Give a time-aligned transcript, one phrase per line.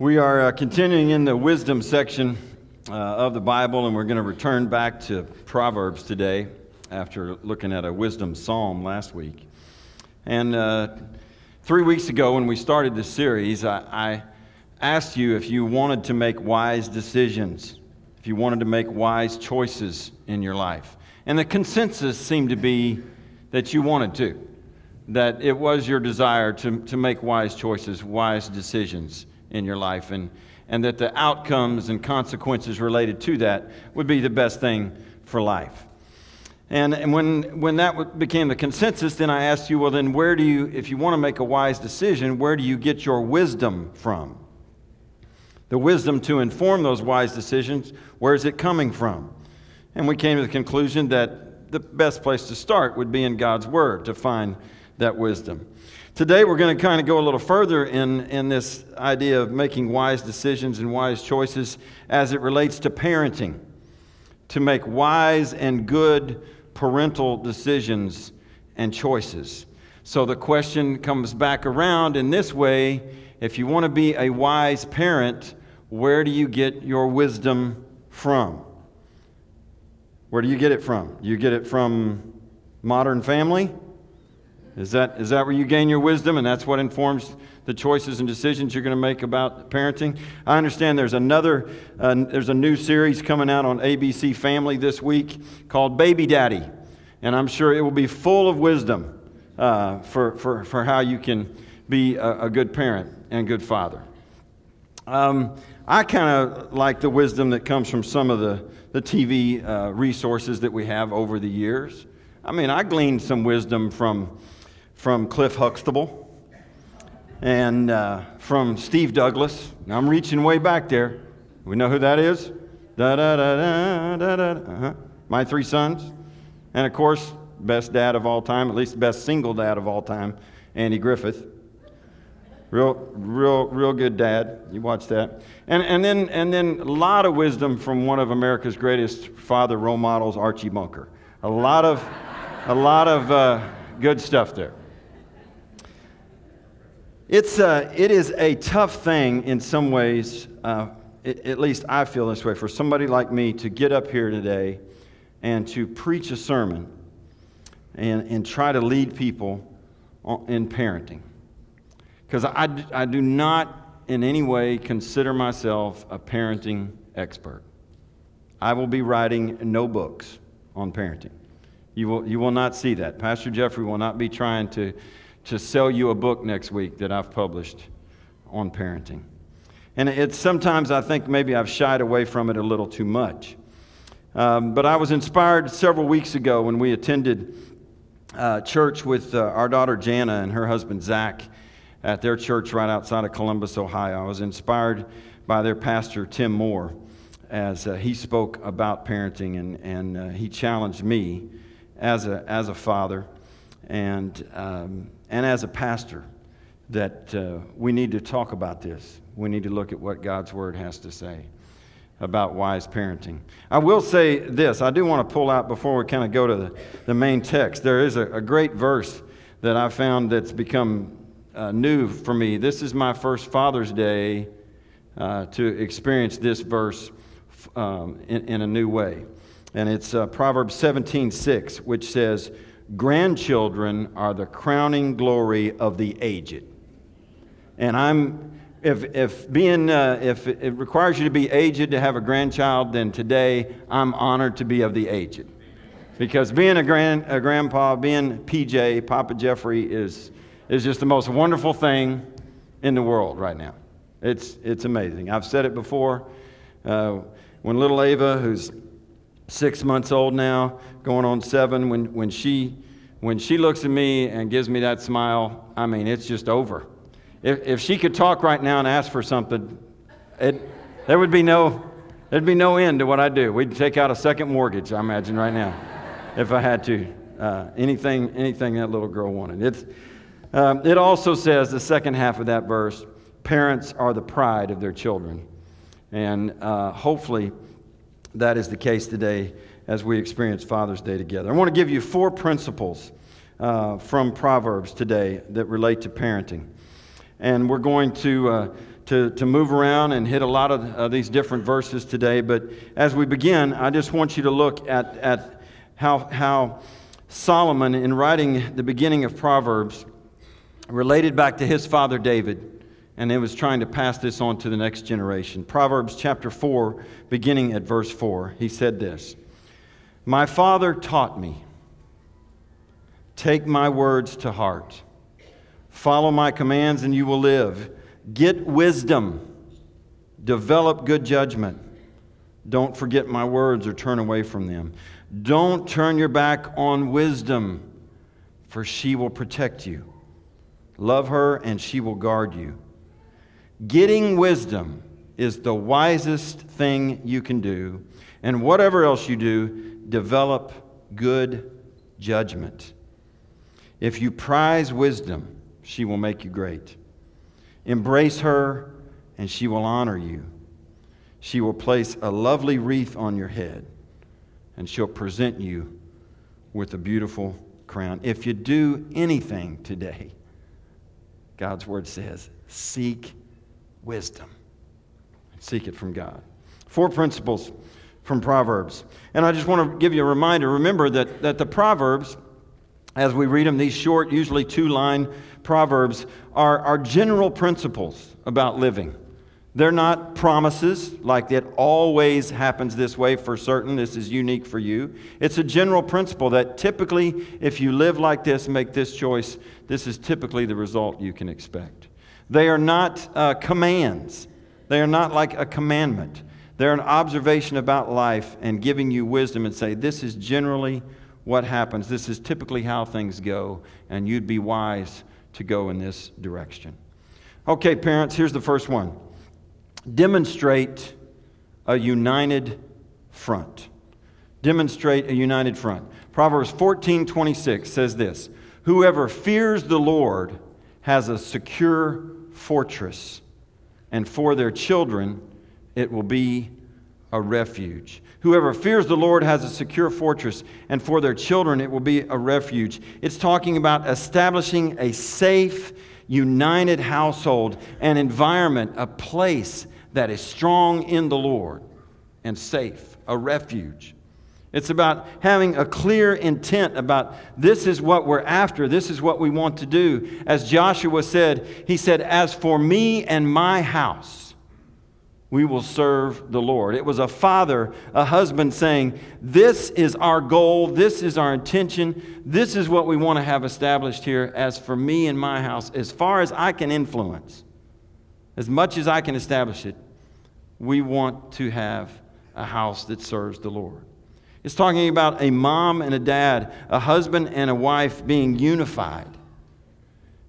[0.00, 2.38] We are uh, continuing in the wisdom section
[2.88, 6.46] uh, of the Bible, and we're going to return back to Proverbs today
[6.90, 9.46] after looking at a wisdom psalm last week.
[10.24, 10.96] And uh,
[11.64, 14.22] three weeks ago, when we started this series, I, I
[14.80, 17.78] asked you if you wanted to make wise decisions,
[18.20, 20.96] if you wanted to make wise choices in your life.
[21.26, 23.02] And the consensus seemed to be
[23.50, 24.48] that you wanted to,
[25.08, 30.10] that it was your desire to, to make wise choices, wise decisions in your life,
[30.10, 30.30] and,
[30.68, 35.42] and that the outcomes and consequences related to that would be the best thing for
[35.42, 35.86] life.
[36.70, 40.36] And, and when, when that became the consensus, then I asked you, well, then where
[40.36, 43.22] do you, if you want to make a wise decision, where do you get your
[43.22, 44.38] wisdom from?
[45.68, 49.34] The wisdom to inform those wise decisions, where is it coming from?
[49.96, 53.36] And we came to the conclusion that the best place to start would be in
[53.36, 54.56] God's Word to find
[54.98, 55.66] that wisdom.
[56.20, 59.52] Today, we're going to kind of go a little further in, in this idea of
[59.52, 61.78] making wise decisions and wise choices
[62.10, 63.58] as it relates to parenting,
[64.48, 68.32] to make wise and good parental decisions
[68.76, 69.64] and choices.
[70.02, 73.00] So the question comes back around in this way
[73.40, 75.54] if you want to be a wise parent,
[75.88, 78.62] where do you get your wisdom from?
[80.28, 81.16] Where do you get it from?
[81.22, 82.34] You get it from
[82.82, 83.70] modern family?
[84.76, 88.20] Is that, is that where you gain your wisdom and that's what informs the choices
[88.20, 90.18] and decisions you're going to make about parenting?
[90.46, 91.68] I understand there's another,
[91.98, 96.62] uh, there's a new series coming out on ABC Family this week called Baby Daddy.
[97.22, 99.20] And I'm sure it will be full of wisdom
[99.58, 101.54] uh, for, for, for how you can
[101.88, 104.02] be a, a good parent and good father.
[105.06, 109.66] Um, I kind of like the wisdom that comes from some of the, the TV
[109.66, 112.06] uh, resources that we have over the years.
[112.44, 114.38] I mean, I gleaned some wisdom from
[115.00, 116.28] from Cliff Huxtable
[117.40, 119.72] and uh, from Steve Douglas.
[119.86, 121.22] Now I'm reaching way back there.
[121.64, 122.52] We know who that is?
[122.98, 124.60] Da da da da da da.
[124.60, 124.94] Uh-huh.
[125.30, 126.12] My three sons.
[126.74, 130.02] And of course, best dad of all time, at least best single dad of all
[130.02, 130.36] time,
[130.74, 131.46] Andy Griffith.
[132.70, 134.60] Real, real, real good dad.
[134.70, 135.40] You watch that.
[135.66, 139.78] And, and, then, and then a lot of wisdom from one of America's greatest father
[139.78, 141.08] role models, Archie Bunker.
[141.42, 142.06] A lot of,
[142.66, 143.66] a lot of uh,
[143.98, 144.74] good stuff there.
[147.30, 150.88] It's, uh, it is a tough thing in some ways, uh,
[151.22, 154.30] it, at least I feel this way, for somebody like me to get up here
[154.30, 154.80] today
[155.40, 156.88] and to preach a sermon
[157.94, 159.64] and, and try to lead people
[160.48, 161.20] in parenting.
[162.26, 167.62] Because I, I do not in any way consider myself a parenting expert.
[168.60, 170.40] I will be writing no books
[170.74, 171.30] on parenting.
[171.94, 173.20] You will, you will not see that.
[173.20, 174.94] Pastor Jeffrey will not be trying to
[175.44, 177.86] to sell you a book next week that I've published
[178.50, 179.22] on parenting.
[179.96, 183.56] And it's sometimes I think maybe I've shied away from it a little too much.
[184.34, 187.54] Um, but I was inspired several weeks ago when we attended
[188.34, 191.42] uh, church with uh, our daughter Jana and her husband Zach
[192.04, 194.22] at their church right outside of Columbus, Ohio.
[194.22, 195.06] I was inspired
[195.46, 196.94] by their pastor, Tim Moore,
[197.50, 201.48] as uh, he spoke about parenting and, and uh, he challenged me
[201.98, 203.26] as a, as a father
[203.88, 206.24] and um, and as a pastor
[206.90, 209.20] that uh, we need to talk about this.
[209.36, 211.46] We need to look at what God's Word has to say
[212.18, 213.38] about wise parenting.
[213.70, 216.46] I will say this I do want to pull out before we kind of go
[216.46, 216.76] to the,
[217.06, 217.82] the main text.
[217.82, 219.22] There is a, a great verse
[219.62, 221.16] that I found that's become
[221.54, 222.56] uh, new for me.
[222.56, 224.48] This is my first Father's Day
[225.16, 227.10] uh, to experience this verse
[227.76, 229.24] um, in, in, a new way.
[229.74, 232.50] And it's uh, Proverbs 17 6, which says,
[232.96, 236.64] grandchildren are the crowning glory of the aged.
[237.78, 242.16] And I'm, if, if being, uh, if it requires you to be aged to have
[242.16, 245.46] a grandchild, then today I'm honored to be of the aged.
[246.18, 250.30] Because being a, grand, a grandpa, being PJ, Papa Jeffrey, is,
[250.68, 252.26] is just the most wonderful thing
[252.82, 253.74] in the world right now.
[254.20, 255.30] It's, it's amazing.
[255.30, 256.26] I've said it before.
[256.84, 257.20] Uh,
[257.62, 258.70] when little Ava, who's
[259.50, 262.76] six months old now, going on seven, when, when, she,
[263.18, 266.86] when she looks at me and gives me that smile, I mean, it's just over.
[267.42, 269.76] If, if she could talk right now and ask for something,
[270.38, 270.60] it,
[271.06, 271.84] there would be no,
[272.30, 273.52] there'd be no end to what I do.
[273.52, 275.74] We'd take out a second mortgage, I imagine, right now,
[276.36, 277.14] if I had to.
[277.38, 279.62] Uh, anything, anything that little girl wanted.
[279.62, 279.84] It's,
[280.52, 283.04] um, it also says, the second half of that verse,
[283.42, 285.48] parents are the pride of their children.
[286.12, 287.50] And uh, hopefully,
[288.34, 289.52] that is the case today
[289.86, 291.50] as we experience Father's Day together.
[291.50, 293.10] I want to give you four principles
[293.58, 296.66] uh, from Proverbs today that relate to parenting.
[297.38, 298.68] And we're going to uh,
[299.10, 302.42] to, to move around and hit a lot of uh, these different verses today.
[302.42, 305.62] But as we begin, I just want you to look at, at
[305.96, 306.80] how, how
[307.26, 310.06] Solomon, in writing the beginning of Proverbs,
[310.88, 312.79] related back to his father David,
[313.20, 315.62] and it was trying to pass this on to the next generation.
[315.62, 319.36] Proverbs chapter 4, beginning at verse 4, he said this
[320.24, 321.62] My father taught me,
[323.36, 325.02] take my words to heart,
[325.90, 327.90] follow my commands, and you will live.
[328.32, 329.54] Get wisdom,
[330.42, 331.78] develop good judgment.
[332.66, 334.94] Don't forget my words or turn away from them.
[335.42, 337.82] Don't turn your back on wisdom,
[338.68, 340.10] for she will protect you.
[340.96, 342.78] Love her, and she will guard you.
[343.86, 345.02] Getting wisdom
[345.36, 348.04] is the wisest thing you can do.
[348.42, 350.72] And whatever else you do, develop
[351.14, 351.70] good
[352.18, 352.92] judgment.
[354.00, 356.96] If you prize wisdom, she will make you great.
[357.84, 358.94] Embrace her,
[359.38, 360.44] and she will honor you.
[361.40, 363.86] She will place a lovely wreath on your head,
[364.76, 365.98] and she'll present you
[366.74, 368.20] with a beautiful crown.
[368.22, 370.32] If you do anything today,
[371.56, 373.32] God's word says, seek
[374.04, 374.50] wisdom.
[375.58, 376.42] Seek it from God.
[376.86, 377.70] Four principles
[378.22, 379.04] from Proverbs.
[379.34, 382.36] And I just want to give you a reminder remember that, that the Proverbs,
[383.16, 385.28] as we read them, these short, usually two line
[385.62, 389.14] Proverbs, are, are general principles about living.
[389.74, 393.94] They're not promises like it always happens this way for certain.
[393.94, 395.14] This is unique for you.
[395.38, 400.08] It's a general principle that typically, if you live like this make this choice, this
[400.08, 401.99] is typically the result you can expect.
[402.50, 404.48] They are not uh, commands,
[404.88, 406.42] they are not like a commandment.
[406.76, 411.02] They're an observation about life and giving you wisdom and say, this is generally
[411.44, 412.08] what happens.
[412.08, 416.96] This is typically how things go, and you'd be wise to go in this direction.
[417.68, 419.14] Okay, parents, here's the first one
[420.14, 421.12] demonstrate
[421.86, 422.82] a united
[423.30, 423.90] front.
[424.62, 426.08] Demonstrate a united front.
[426.32, 428.48] Proverbs 14 26 says this
[428.84, 430.58] Whoever fears the Lord
[431.02, 432.39] has a secure
[432.70, 433.42] fortress,
[434.12, 435.42] and for their children
[435.96, 436.70] it will be
[437.32, 438.22] a refuge.
[438.42, 442.20] Whoever fears the Lord has a secure fortress, and for their children it will be
[442.20, 443.00] a refuge.
[443.22, 445.92] It's talking about establishing a safe,
[446.28, 451.82] united household, an environment, a place that is strong in the Lord
[452.44, 454.14] and safe, a refuge.
[454.72, 459.40] It's about having a clear intent about this is what we're after, this is what
[459.40, 460.42] we want to do.
[460.46, 464.54] As Joshua said, he said, As for me and my house,
[465.50, 466.94] we will serve the Lord.
[466.94, 472.42] It was a father, a husband saying, This is our goal, this is our intention,
[472.46, 474.52] this is what we want to have established here.
[474.54, 477.64] As for me and my house, as far as I can influence,
[478.56, 479.96] as much as I can establish it,
[480.78, 482.12] we want to have
[482.54, 484.04] a house that serves the Lord.
[484.62, 489.28] It's talking about a mom and a dad, a husband and a wife being unified,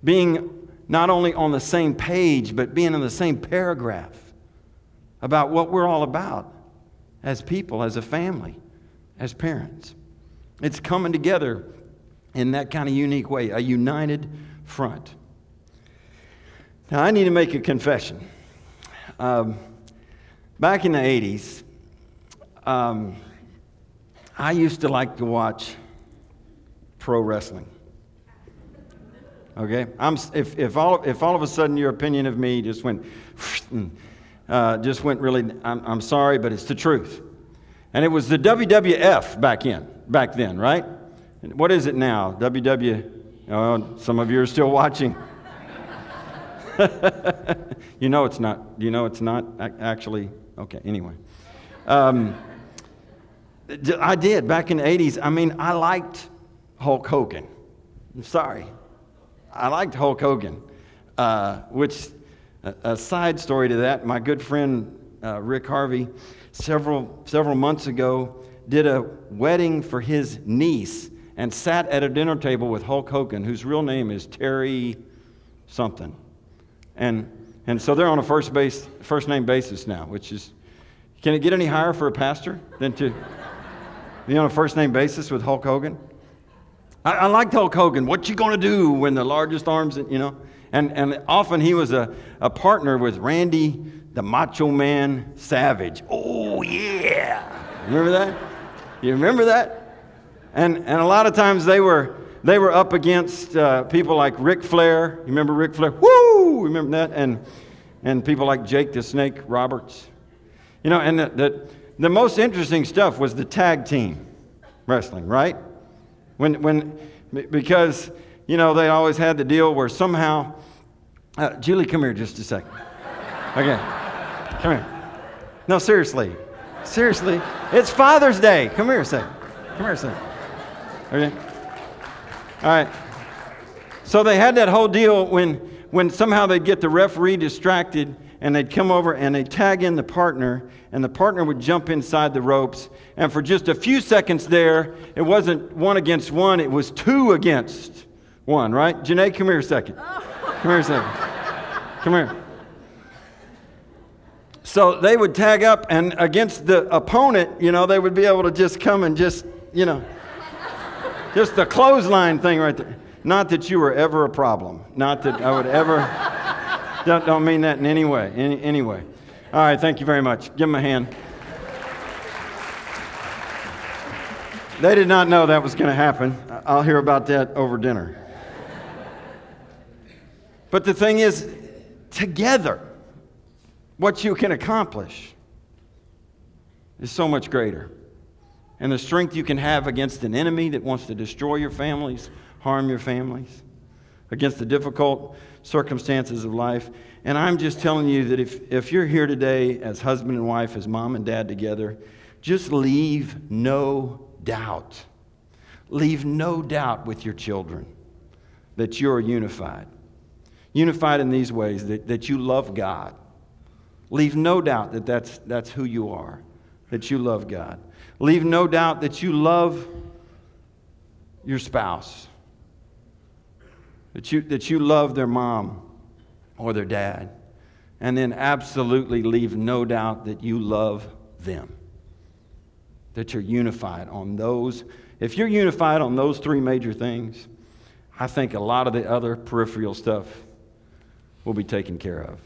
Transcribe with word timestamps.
being 0.03 0.67
not 0.87 1.09
only 1.09 1.33
on 1.33 1.51
the 1.51 1.59
same 1.59 1.95
page, 1.95 2.55
but 2.55 2.73
being 2.73 2.93
in 2.93 2.99
the 2.99 3.09
same 3.09 3.37
paragraph 3.37 4.33
about 5.21 5.49
what 5.49 5.71
we're 5.71 5.87
all 5.87 6.03
about 6.03 6.53
as 7.23 7.41
people, 7.41 7.83
as 7.83 7.95
a 7.95 8.01
family, 8.01 8.57
as 9.17 9.33
parents. 9.33 9.95
It's 10.61 10.79
coming 10.79 11.13
together 11.13 11.65
in 12.33 12.51
that 12.51 12.71
kind 12.71 12.89
of 12.89 12.95
unique 12.95 13.29
way, 13.29 13.49
a 13.51 13.59
united 13.59 14.29
front. 14.65 15.15
Now, 16.89 17.01
I 17.01 17.11
need 17.11 17.23
to 17.25 17.31
make 17.31 17.53
a 17.53 17.59
confession. 17.59 18.27
Um, 19.17 19.57
back 20.59 20.83
in 20.83 20.91
the 20.91 20.99
80s, 20.99 21.63
um, 22.65 23.15
I 24.37 24.51
used 24.51 24.81
to 24.81 24.89
like 24.89 25.17
to 25.17 25.25
watch 25.25 25.75
pro 26.99 27.19
wrestling. 27.19 27.65
Okay? 29.57 29.87
I'm, 29.99 30.17
if, 30.33 30.57
if, 30.57 30.77
all, 30.77 31.03
if 31.03 31.21
all 31.21 31.35
of 31.35 31.41
a 31.41 31.47
sudden 31.47 31.77
your 31.77 31.89
opinion 31.89 32.25
of 32.25 32.37
me 32.37 32.61
just 32.61 32.83
went, 32.83 33.05
uh, 34.49 34.77
just 34.77 35.03
went 35.03 35.19
really, 35.19 35.51
I'm, 35.63 35.85
I'm 35.85 36.01
sorry, 36.01 36.37
but 36.37 36.53
it's 36.53 36.65
the 36.65 36.75
truth. 36.75 37.21
And 37.93 38.05
it 38.05 38.07
was 38.07 38.29
the 38.29 38.37
WWF 38.37 39.41
back 39.41 39.65
in, 39.65 39.87
back 40.07 40.33
then, 40.33 40.57
right? 40.57 40.85
What 41.41 41.71
is 41.71 41.87
it 41.87 41.95
now? 41.95 42.37
WW, 42.39 43.11
oh, 43.49 43.97
some 43.97 44.19
of 44.19 44.31
you 44.31 44.39
are 44.39 44.45
still 44.45 44.71
watching. 44.71 45.15
you 47.99 48.09
know 48.09 48.25
it's 48.25 48.39
not. 48.39 48.61
You 48.77 48.91
know 48.91 49.05
it's 49.05 49.21
not 49.21 49.45
actually. 49.59 50.29
Okay, 50.57 50.79
anyway. 50.85 51.13
Um, 51.87 52.35
I 53.99 54.15
did 54.15 54.47
back 54.47 54.71
in 54.71 54.77
the 54.77 54.83
80s. 54.83 55.17
I 55.21 55.29
mean, 55.29 55.55
I 55.59 55.73
liked 55.73 56.29
Hulk 56.77 57.07
Hogan. 57.07 57.47
I'm 58.15 58.23
sorry. 58.23 58.65
I 59.53 59.67
liked 59.67 59.93
Hulk 59.93 60.19
Hogan, 60.19 60.61
uh, 61.17 61.59
which, 61.69 62.07
a, 62.63 62.73
a, 62.83 62.97
side 62.97 63.39
story 63.39 63.69
to 63.69 63.77
that, 63.77 64.05
my 64.05 64.19
good 64.19 64.41
friend 64.41 64.97
uh, 65.23 65.41
Rick 65.41 65.67
Harvey, 65.67 66.07
several, 66.51 67.21
several 67.25 67.55
months 67.55 67.87
ago, 67.87 68.43
did 68.67 68.87
a 68.87 69.01
wedding 69.29 69.81
for 69.81 70.01
his 70.01 70.39
niece 70.45 71.09
and 71.37 71.53
sat 71.53 71.87
at 71.89 72.03
a 72.03 72.09
dinner 72.09 72.35
table 72.35 72.69
with 72.69 72.83
Hulk 72.83 73.09
Hogan, 73.09 73.43
whose 73.43 73.63
real 73.63 73.83
name 73.83 74.11
is 74.11 74.25
Terry 74.25 74.97
something. 75.67 76.15
And, 76.95 77.29
and 77.67 77.81
so 77.81 77.95
they're 77.95 78.07
on 78.07 78.19
a 78.19 78.23
first, 78.23 78.53
base, 78.53 78.87
first 79.01 79.27
name 79.27 79.45
basis 79.45 79.87
now, 79.87 80.05
which 80.05 80.31
is, 80.31 80.51
can 81.21 81.33
it 81.33 81.39
get 81.39 81.53
any 81.53 81.65
higher 81.65 81.93
for 81.93 82.07
a 82.07 82.11
pastor 82.11 82.59
than 82.79 82.93
to 82.93 83.13
be 84.31 84.37
on 84.37 84.45
a 84.45 84.49
first 84.49 84.77
name 84.77 84.93
basis 84.93 85.29
with 85.29 85.41
Hulk 85.41 85.65
Hogan. 85.65 85.97
I, 87.03 87.11
I 87.11 87.25
liked 87.25 87.51
Hulk 87.51 87.75
Hogan. 87.75 88.05
What 88.05 88.29
you 88.29 88.35
gonna 88.35 88.55
do 88.55 88.89
when 88.89 89.13
the 89.13 89.25
largest 89.25 89.67
arms, 89.67 89.97
you 89.97 90.19
know? 90.19 90.37
And, 90.71 90.93
and 90.93 91.21
often 91.27 91.59
he 91.59 91.73
was 91.73 91.91
a, 91.91 92.15
a 92.39 92.49
partner 92.49 92.97
with 92.97 93.17
Randy, 93.17 93.83
the 94.13 94.23
Macho 94.23 94.71
Man 94.71 95.33
Savage. 95.35 96.01
Oh, 96.09 96.61
yeah. 96.61 97.85
Remember 97.87 98.11
that? 98.11 98.41
You 99.01 99.11
remember 99.11 99.43
that? 99.43 99.97
And, 100.53 100.77
and 100.77 101.01
a 101.01 101.05
lot 101.05 101.25
of 101.25 101.35
times 101.35 101.65
they 101.65 101.81
were, 101.81 102.15
they 102.41 102.57
were 102.57 102.71
up 102.71 102.93
against 102.93 103.57
uh, 103.57 103.83
people 103.83 104.15
like 104.15 104.35
Ric 104.37 104.63
Flair. 104.63 105.17
You 105.17 105.25
remember 105.25 105.51
Ric 105.51 105.75
Flair? 105.75 105.91
Woo! 105.91 106.63
Remember 106.63 106.91
that? 106.91 107.11
And, 107.11 107.45
and 108.01 108.23
people 108.23 108.45
like 108.45 108.65
Jake 108.65 108.93
the 108.93 109.03
Snake 109.03 109.39
Roberts. 109.45 110.07
You 110.85 110.89
know, 110.89 111.01
and 111.01 111.19
that, 111.19 111.35
the, 111.35 111.67
the 112.01 112.09
most 112.09 112.39
interesting 112.39 112.83
stuff 112.83 113.19
was 113.19 113.35
the 113.35 113.45
tag 113.45 113.85
team 113.85 114.25
wrestling, 114.87 115.27
right? 115.27 115.55
When, 116.37 116.61
when, 116.63 116.99
because, 117.31 118.09
you 118.47 118.57
know, 118.57 118.73
they 118.73 118.87
always 118.87 119.17
had 119.17 119.37
the 119.37 119.43
deal 119.43 119.75
where 119.75 119.87
somehow, 119.87 120.55
uh, 121.37 121.53
Julie, 121.57 121.85
come 121.85 122.01
here 122.01 122.13
just 122.13 122.39
a 122.39 122.43
second. 122.43 122.71
Okay, 123.55 123.77
come 124.61 124.71
here. 124.71 124.85
No, 125.67 125.77
seriously. 125.77 126.35
Seriously. 126.83 127.39
It's 127.71 127.91
Father's 127.91 128.39
Day. 128.39 128.71
Come 128.73 128.87
here 128.87 129.01
a 129.01 129.05
second. 129.05 129.31
Come 129.77 129.83
here 129.83 129.91
a 129.91 129.97
second. 129.97 130.23
Okay? 131.13 131.35
All 132.63 132.69
right. 132.69 132.89
So 134.05 134.23
they 134.23 134.37
had 134.37 134.55
that 134.55 134.69
whole 134.69 134.87
deal 134.87 135.27
when, 135.27 135.55
when 135.91 136.09
somehow 136.09 136.47
they'd 136.47 136.65
get 136.65 136.81
the 136.81 136.89
referee 136.89 137.37
distracted 137.37 138.15
and 138.41 138.55
they'd 138.55 138.71
come 138.71 138.91
over 138.91 139.13
and 139.13 139.33
they'd 139.33 139.49
tag 139.49 139.83
in 139.83 139.95
the 139.95 140.03
partner, 140.03 140.69
and 140.91 141.03
the 141.03 141.09
partner 141.09 141.43
would 141.43 141.59
jump 141.59 141.89
inside 141.89 142.33
the 142.33 142.41
ropes. 142.41 142.89
And 143.15 143.31
for 143.31 143.41
just 143.41 143.67
a 143.69 143.75
few 143.75 144.01
seconds 144.01 144.47
there, 144.47 144.95
it 145.15 145.21
wasn't 145.21 145.71
one 145.73 145.95
against 145.95 146.31
one, 146.31 146.59
it 146.59 146.69
was 146.69 146.91
two 146.91 147.31
against 147.31 148.05
one, 148.45 148.73
right? 148.73 148.97
Janae, 148.97 149.33
come 149.33 149.47
here 149.47 149.59
a 149.59 149.63
second. 149.63 149.95
Come 149.95 150.71
here 150.71 150.79
a 150.79 150.83
second. 150.83 151.11
Come 152.01 152.13
here. 152.13 152.35
So 154.63 154.99
they 154.99 155.17
would 155.17 155.35
tag 155.35 155.63
up, 155.63 155.85
and 155.89 156.15
against 156.17 156.65
the 156.65 156.87
opponent, 156.95 157.61
you 157.61 157.71
know, 157.71 157.85
they 157.85 157.99
would 157.99 158.13
be 158.13 158.25
able 158.25 158.43
to 158.43 158.51
just 158.51 158.79
come 158.79 159.03
and 159.03 159.15
just, 159.17 159.45
you 159.73 159.85
know, 159.85 160.03
just 161.35 161.55
the 161.55 161.65
clothesline 161.65 162.39
thing 162.39 162.59
right 162.59 162.75
there. 162.75 162.97
Not 163.23 163.49
that 163.49 163.69
you 163.69 163.79
were 163.79 163.93
ever 163.93 164.25
a 164.25 164.29
problem. 164.29 164.83
Not 164.95 165.23
that 165.23 165.41
I 165.41 165.51
would 165.51 165.67
ever. 165.67 165.99
Don't, 167.05 167.25
don't 167.25 167.45
mean 167.45 167.61
that 167.61 167.79
in 167.79 167.85
any 167.85 168.05
way. 168.05 168.31
Any, 168.35 168.61
anyway. 168.61 169.03
All 169.53 169.59
right, 169.61 169.79
thank 169.79 169.99
you 169.99 170.05
very 170.05 170.21
much. 170.21 170.49
Give 170.55 170.67
them 170.67 170.75
a 170.75 170.81
hand. 170.81 171.15
They 174.79 174.95
did 174.95 175.07
not 175.07 175.27
know 175.27 175.45
that 175.45 175.61
was 175.61 175.75
going 175.75 175.89
to 175.89 175.95
happen. 175.95 176.35
I'll 176.65 176.81
hear 176.81 176.97
about 176.97 177.27
that 177.27 177.51
over 177.51 177.77
dinner. 177.77 178.17
But 180.71 180.85
the 180.85 180.93
thing 180.93 181.19
is, 181.19 181.47
together, 182.09 182.79
what 183.97 184.23
you 184.23 184.33
can 184.33 184.51
accomplish 184.51 185.35
is 186.99 187.11
so 187.11 187.27
much 187.27 187.51
greater. 187.51 187.91
And 188.79 188.91
the 188.91 188.97
strength 188.97 189.35
you 189.35 189.43
can 189.43 189.57
have 189.57 189.85
against 189.85 190.23
an 190.23 190.33
enemy 190.33 190.69
that 190.69 190.81
wants 190.81 191.05
to 191.07 191.15
destroy 191.15 191.57
your 191.57 191.69
families, 191.69 192.31
harm 192.61 192.89
your 192.89 192.97
families, 192.97 193.61
against 194.31 194.57
the 194.57 194.65
difficult 194.65 195.35
circumstances 195.63 196.45
of 196.45 196.53
life. 196.53 196.89
And 197.23 197.37
I'm 197.37 197.57
just 197.57 197.79
telling 197.79 198.07
you 198.07 198.29
that 198.29 198.39
if, 198.39 198.71
if 198.71 198.91
you're 198.91 199.05
here 199.05 199.27
today 199.27 199.79
as 199.79 200.01
husband 200.01 200.37
and 200.37 200.47
wife, 200.47 200.75
as 200.75 200.87
mom 200.87 201.15
and 201.15 201.25
dad 201.25 201.47
together, 201.47 201.97
just 202.41 202.71
leave 202.71 203.51
no 203.51 204.27
doubt. 204.43 205.05
Leave 205.89 206.25
no 206.25 206.61
doubt 206.61 207.05
with 207.05 207.25
your 207.25 207.33
children 207.33 207.85
that 208.75 208.99
you're 208.99 209.19
unified. 209.19 209.87
Unified 210.73 211.19
in 211.19 211.29
these 211.29 211.51
ways 211.51 211.85
that, 211.87 212.07
that 212.07 212.29
you 212.29 212.37
love 212.37 212.73
God. 212.73 213.13
Leave 214.09 214.35
no 214.35 214.61
doubt 214.61 214.93
that 214.93 215.05
that's, 215.05 215.37
that's 215.39 215.69
who 215.69 215.83
you 215.83 216.09
are, 216.09 216.41
that 216.89 217.11
you 217.11 217.17
love 217.17 217.47
God. 217.47 217.79
Leave 218.19 218.43
no 218.43 218.67
doubt 218.67 219.01
that 219.01 219.21
you 219.21 219.33
love 219.33 219.87
your 221.45 221.59
spouse, 221.59 222.27
that 224.13 224.31
you, 224.31 224.41
that 224.41 224.69
you 224.69 224.79
love 224.79 225.15
their 225.15 225.27
mom 225.27 225.81
or 226.57 226.73
their 226.73 226.85
dad. 226.85 227.29
And 227.99 228.17
then 228.17 228.33
absolutely 228.33 229.23
leave 229.23 229.55
no 229.55 229.85
doubt 229.85 230.25
that 230.25 230.43
you 230.43 230.59
love 230.59 231.07
them, 231.39 231.75
that 233.13 233.33
you're 233.33 233.43
unified 233.43 234.09
on 234.09 234.35
those. 234.35 234.83
If 235.19 235.37
you're 235.37 235.47
unified 235.47 236.01
on 236.01 236.15
those 236.15 236.39
three 236.39 236.59
major 236.59 236.93
things, 236.93 237.47
I 238.19 238.27
think 238.27 238.53
a 238.53 238.59
lot 238.59 238.87
of 238.87 238.93
the 238.93 239.09
other 239.09 239.35
peripheral 239.35 239.93
stuff 239.93 240.27
will 241.45 241.53
be 241.53 241.63
taken 241.63 241.97
care 241.97 242.21
of. 242.21 242.39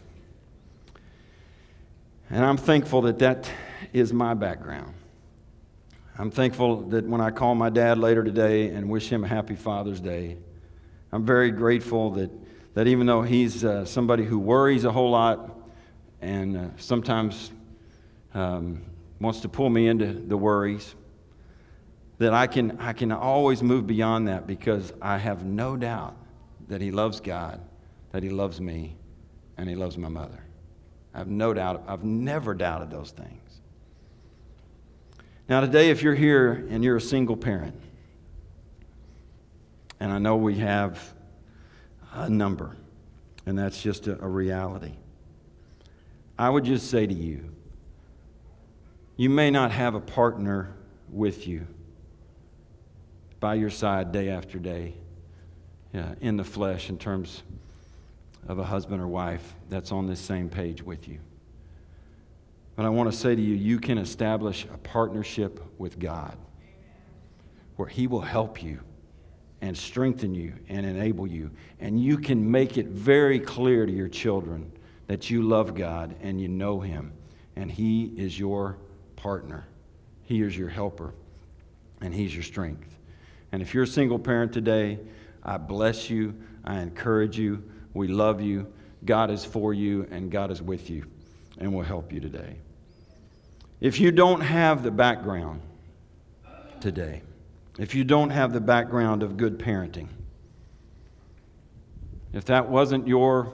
And 2.29 2.43
I'm 2.43 2.57
thankful 2.57 3.03
that 3.03 3.19
that 3.19 3.50
is 3.93 4.12
my 4.12 4.34
background. 4.34 4.93
I'm 6.17 6.31
thankful 6.31 6.81
that 6.89 7.05
when 7.05 7.22
I 7.22 7.31
call 7.31 7.55
my 7.55 7.69
dad 7.69 7.98
later 7.98 8.24
today 8.24 8.69
and 8.69 8.89
wish 8.89 9.10
him 9.10 9.24
a 9.24 9.27
happy 9.27 9.55
Father's 9.55 10.00
Day, 10.00 10.38
I'm 11.15 11.25
very 11.25 11.50
grateful 11.50 12.12
that, 12.12 12.29
that 12.74 12.88
even 12.88 13.07
though 13.07 13.22
he's 13.22 13.63
uh, 13.63 13.86
somebody 13.86 14.25
who 14.25 14.38
worries 14.38 14.84
a 14.84 14.91
whole 14.91 15.12
lot 15.12 15.57
and 16.19 16.57
uh, 16.57 16.67
sometimes 16.75 17.53
um, 18.34 18.81
wants 19.22 19.39
to 19.39 19.48
pull 19.48 19.69
me 19.69 19.88
into 19.88 20.12
the 20.12 20.36
worries, 20.36 20.93
that 22.17 22.34
I 22.34 22.48
can, 22.48 22.77
I 22.81 22.91
can 22.91 23.13
always 23.13 23.63
move 23.63 23.88
beyond 23.88 24.27
that 24.27 24.45
because 24.45 24.91
I 25.01 25.17
have 25.17 25.45
no 25.45 25.77
doubt 25.77 26.17
that 26.67 26.81
he 26.81 26.91
loves 26.91 27.22
God, 27.22 27.62
that 28.12 28.22
he 28.22 28.29
loves 28.29 28.60
me, 28.60 28.98
and 29.55 29.69
he 29.69 29.75
loves 29.75 29.98
my 29.98 30.10
mother. 30.10 30.43
I 31.13 31.19
have 31.19 31.29
no 31.29 31.53
doubt, 31.53 31.86
I've 31.88 32.03
never 32.03 32.53
doubted 32.53 32.91
those 32.91 33.12
things. 33.12 33.62
Now, 35.48 35.62
today, 35.62 35.91
if 35.91 36.03
you're 36.03 36.13
here 36.13 36.67
and 36.69 36.84
you're 36.84 36.98
a 36.98 37.01
single 37.01 37.38
parent, 37.38 37.79
and 40.00 40.12
I 40.12 40.20
know 40.20 40.36
we 40.36 40.56
have 40.56 41.14
a 42.14 42.30
number, 42.30 42.75
and 43.46 43.58
that's 43.58 43.82
just 43.82 44.08
a, 44.08 44.22
a 44.24 44.28
reality. 44.28 44.94
I 46.38 46.50
would 46.50 46.66
just 46.66 46.90
say 46.90 47.08
to 47.08 47.14
you, 47.14 47.50
you 49.18 49.30
may 49.30 49.50
not 49.50 49.72
have 49.72 49.96
a 49.96 50.02
partner 50.02 50.75
with 51.10 51.48
you 51.48 51.68
by 53.40 53.56
your 53.56 53.70
side 53.70 54.12
day 54.12 54.30
after 54.30 54.60
day 54.60 54.96
yeah, 55.94 56.16
in 56.20 56.36
the 56.36 56.44
flesh 56.44 56.90
in 56.90 56.98
terms 56.98 57.44
of 58.48 58.60
a 58.60 58.64
husband 58.66 59.02
or 59.02 59.08
wife 59.08 59.56
that's 59.70 59.92
on 59.92 60.08
this 60.08 60.20
same 60.20 60.50
page 60.50 60.84
with 60.84 61.08
you. 61.08 61.20
But 62.75 62.86
I 62.86 62.90
want 62.90 63.10
to 63.10 63.18
say 63.18 63.34
to 63.34 63.42
you, 63.42 63.56
you 63.56 63.80
can 63.80 63.98
establish 63.98 64.66
a 64.66 64.78
partnership 64.78 65.64
with 65.78 65.98
God 65.98 66.38
where 67.78 67.88
He 67.88 68.08
will 68.08 68.22
help 68.22 68.62
you 68.62 68.82
and 69.65 69.75
strengthen 69.75 70.36
you 70.36 70.53
and 70.69 70.86
enable 70.86 71.25
you. 71.25 71.50
And 71.79 72.00
you 72.00 72.19
can 72.19 72.51
make 72.51 72.77
it 72.77 72.86
very 72.86 73.39
clear 73.39 73.88
to 73.88 73.91
your 73.91 74.07
children 74.07 74.72
that 75.07 75.31
you 75.31 75.41
love 75.41 75.74
God 75.74 76.15
and 76.22 76.39
you 76.39 76.48
know 76.48 76.79
Him, 76.79 77.13
and 77.55 77.72
He 77.72 78.03
is 78.15 78.38
your 78.38 78.77
partner. 79.15 79.65
He 80.22 80.43
is 80.43 80.55
your 80.55 80.69
helper, 80.69 81.15
and 82.00 82.13
He's 82.13 82.31
your 82.31 82.43
strength. 82.43 82.95
And 83.51 83.63
if 83.63 83.74
you're 83.74 83.86
a 83.86 83.88
single 83.88 84.19
parent 84.19 84.53
today, 84.53 85.00
I 85.41 85.57
bless 85.57 86.12
you, 86.12 86.36
I 86.63 86.79
encourage 86.81 87.36
you, 87.39 87.63
we 87.95 88.07
love 88.07 88.41
you. 88.41 88.72
God 89.03 89.31
is 89.31 89.43
for 89.43 89.74
you, 89.74 90.07
and 90.12 90.29
God 90.29 90.51
is 90.51 90.62
with 90.62 90.91
you, 90.91 91.05
and 91.57 91.74
will 91.74 91.81
help 91.81 92.13
you 92.13 92.19
today. 92.19 92.57
If 93.81 94.00
you 94.00 94.12
don't 94.12 94.41
have 94.41 94.84
the 94.84 94.91
background 94.91 95.62
today, 96.81 97.24
if 97.77 97.94
you 97.94 98.03
don't 98.03 98.29
have 98.29 98.53
the 98.53 98.62
background 98.62 99.24
of 99.24 99.38
good 99.38 99.60
parenting, 99.60 100.08
if 102.34 102.46
that 102.46 102.70
wasn't 102.70 103.08
your 103.08 103.53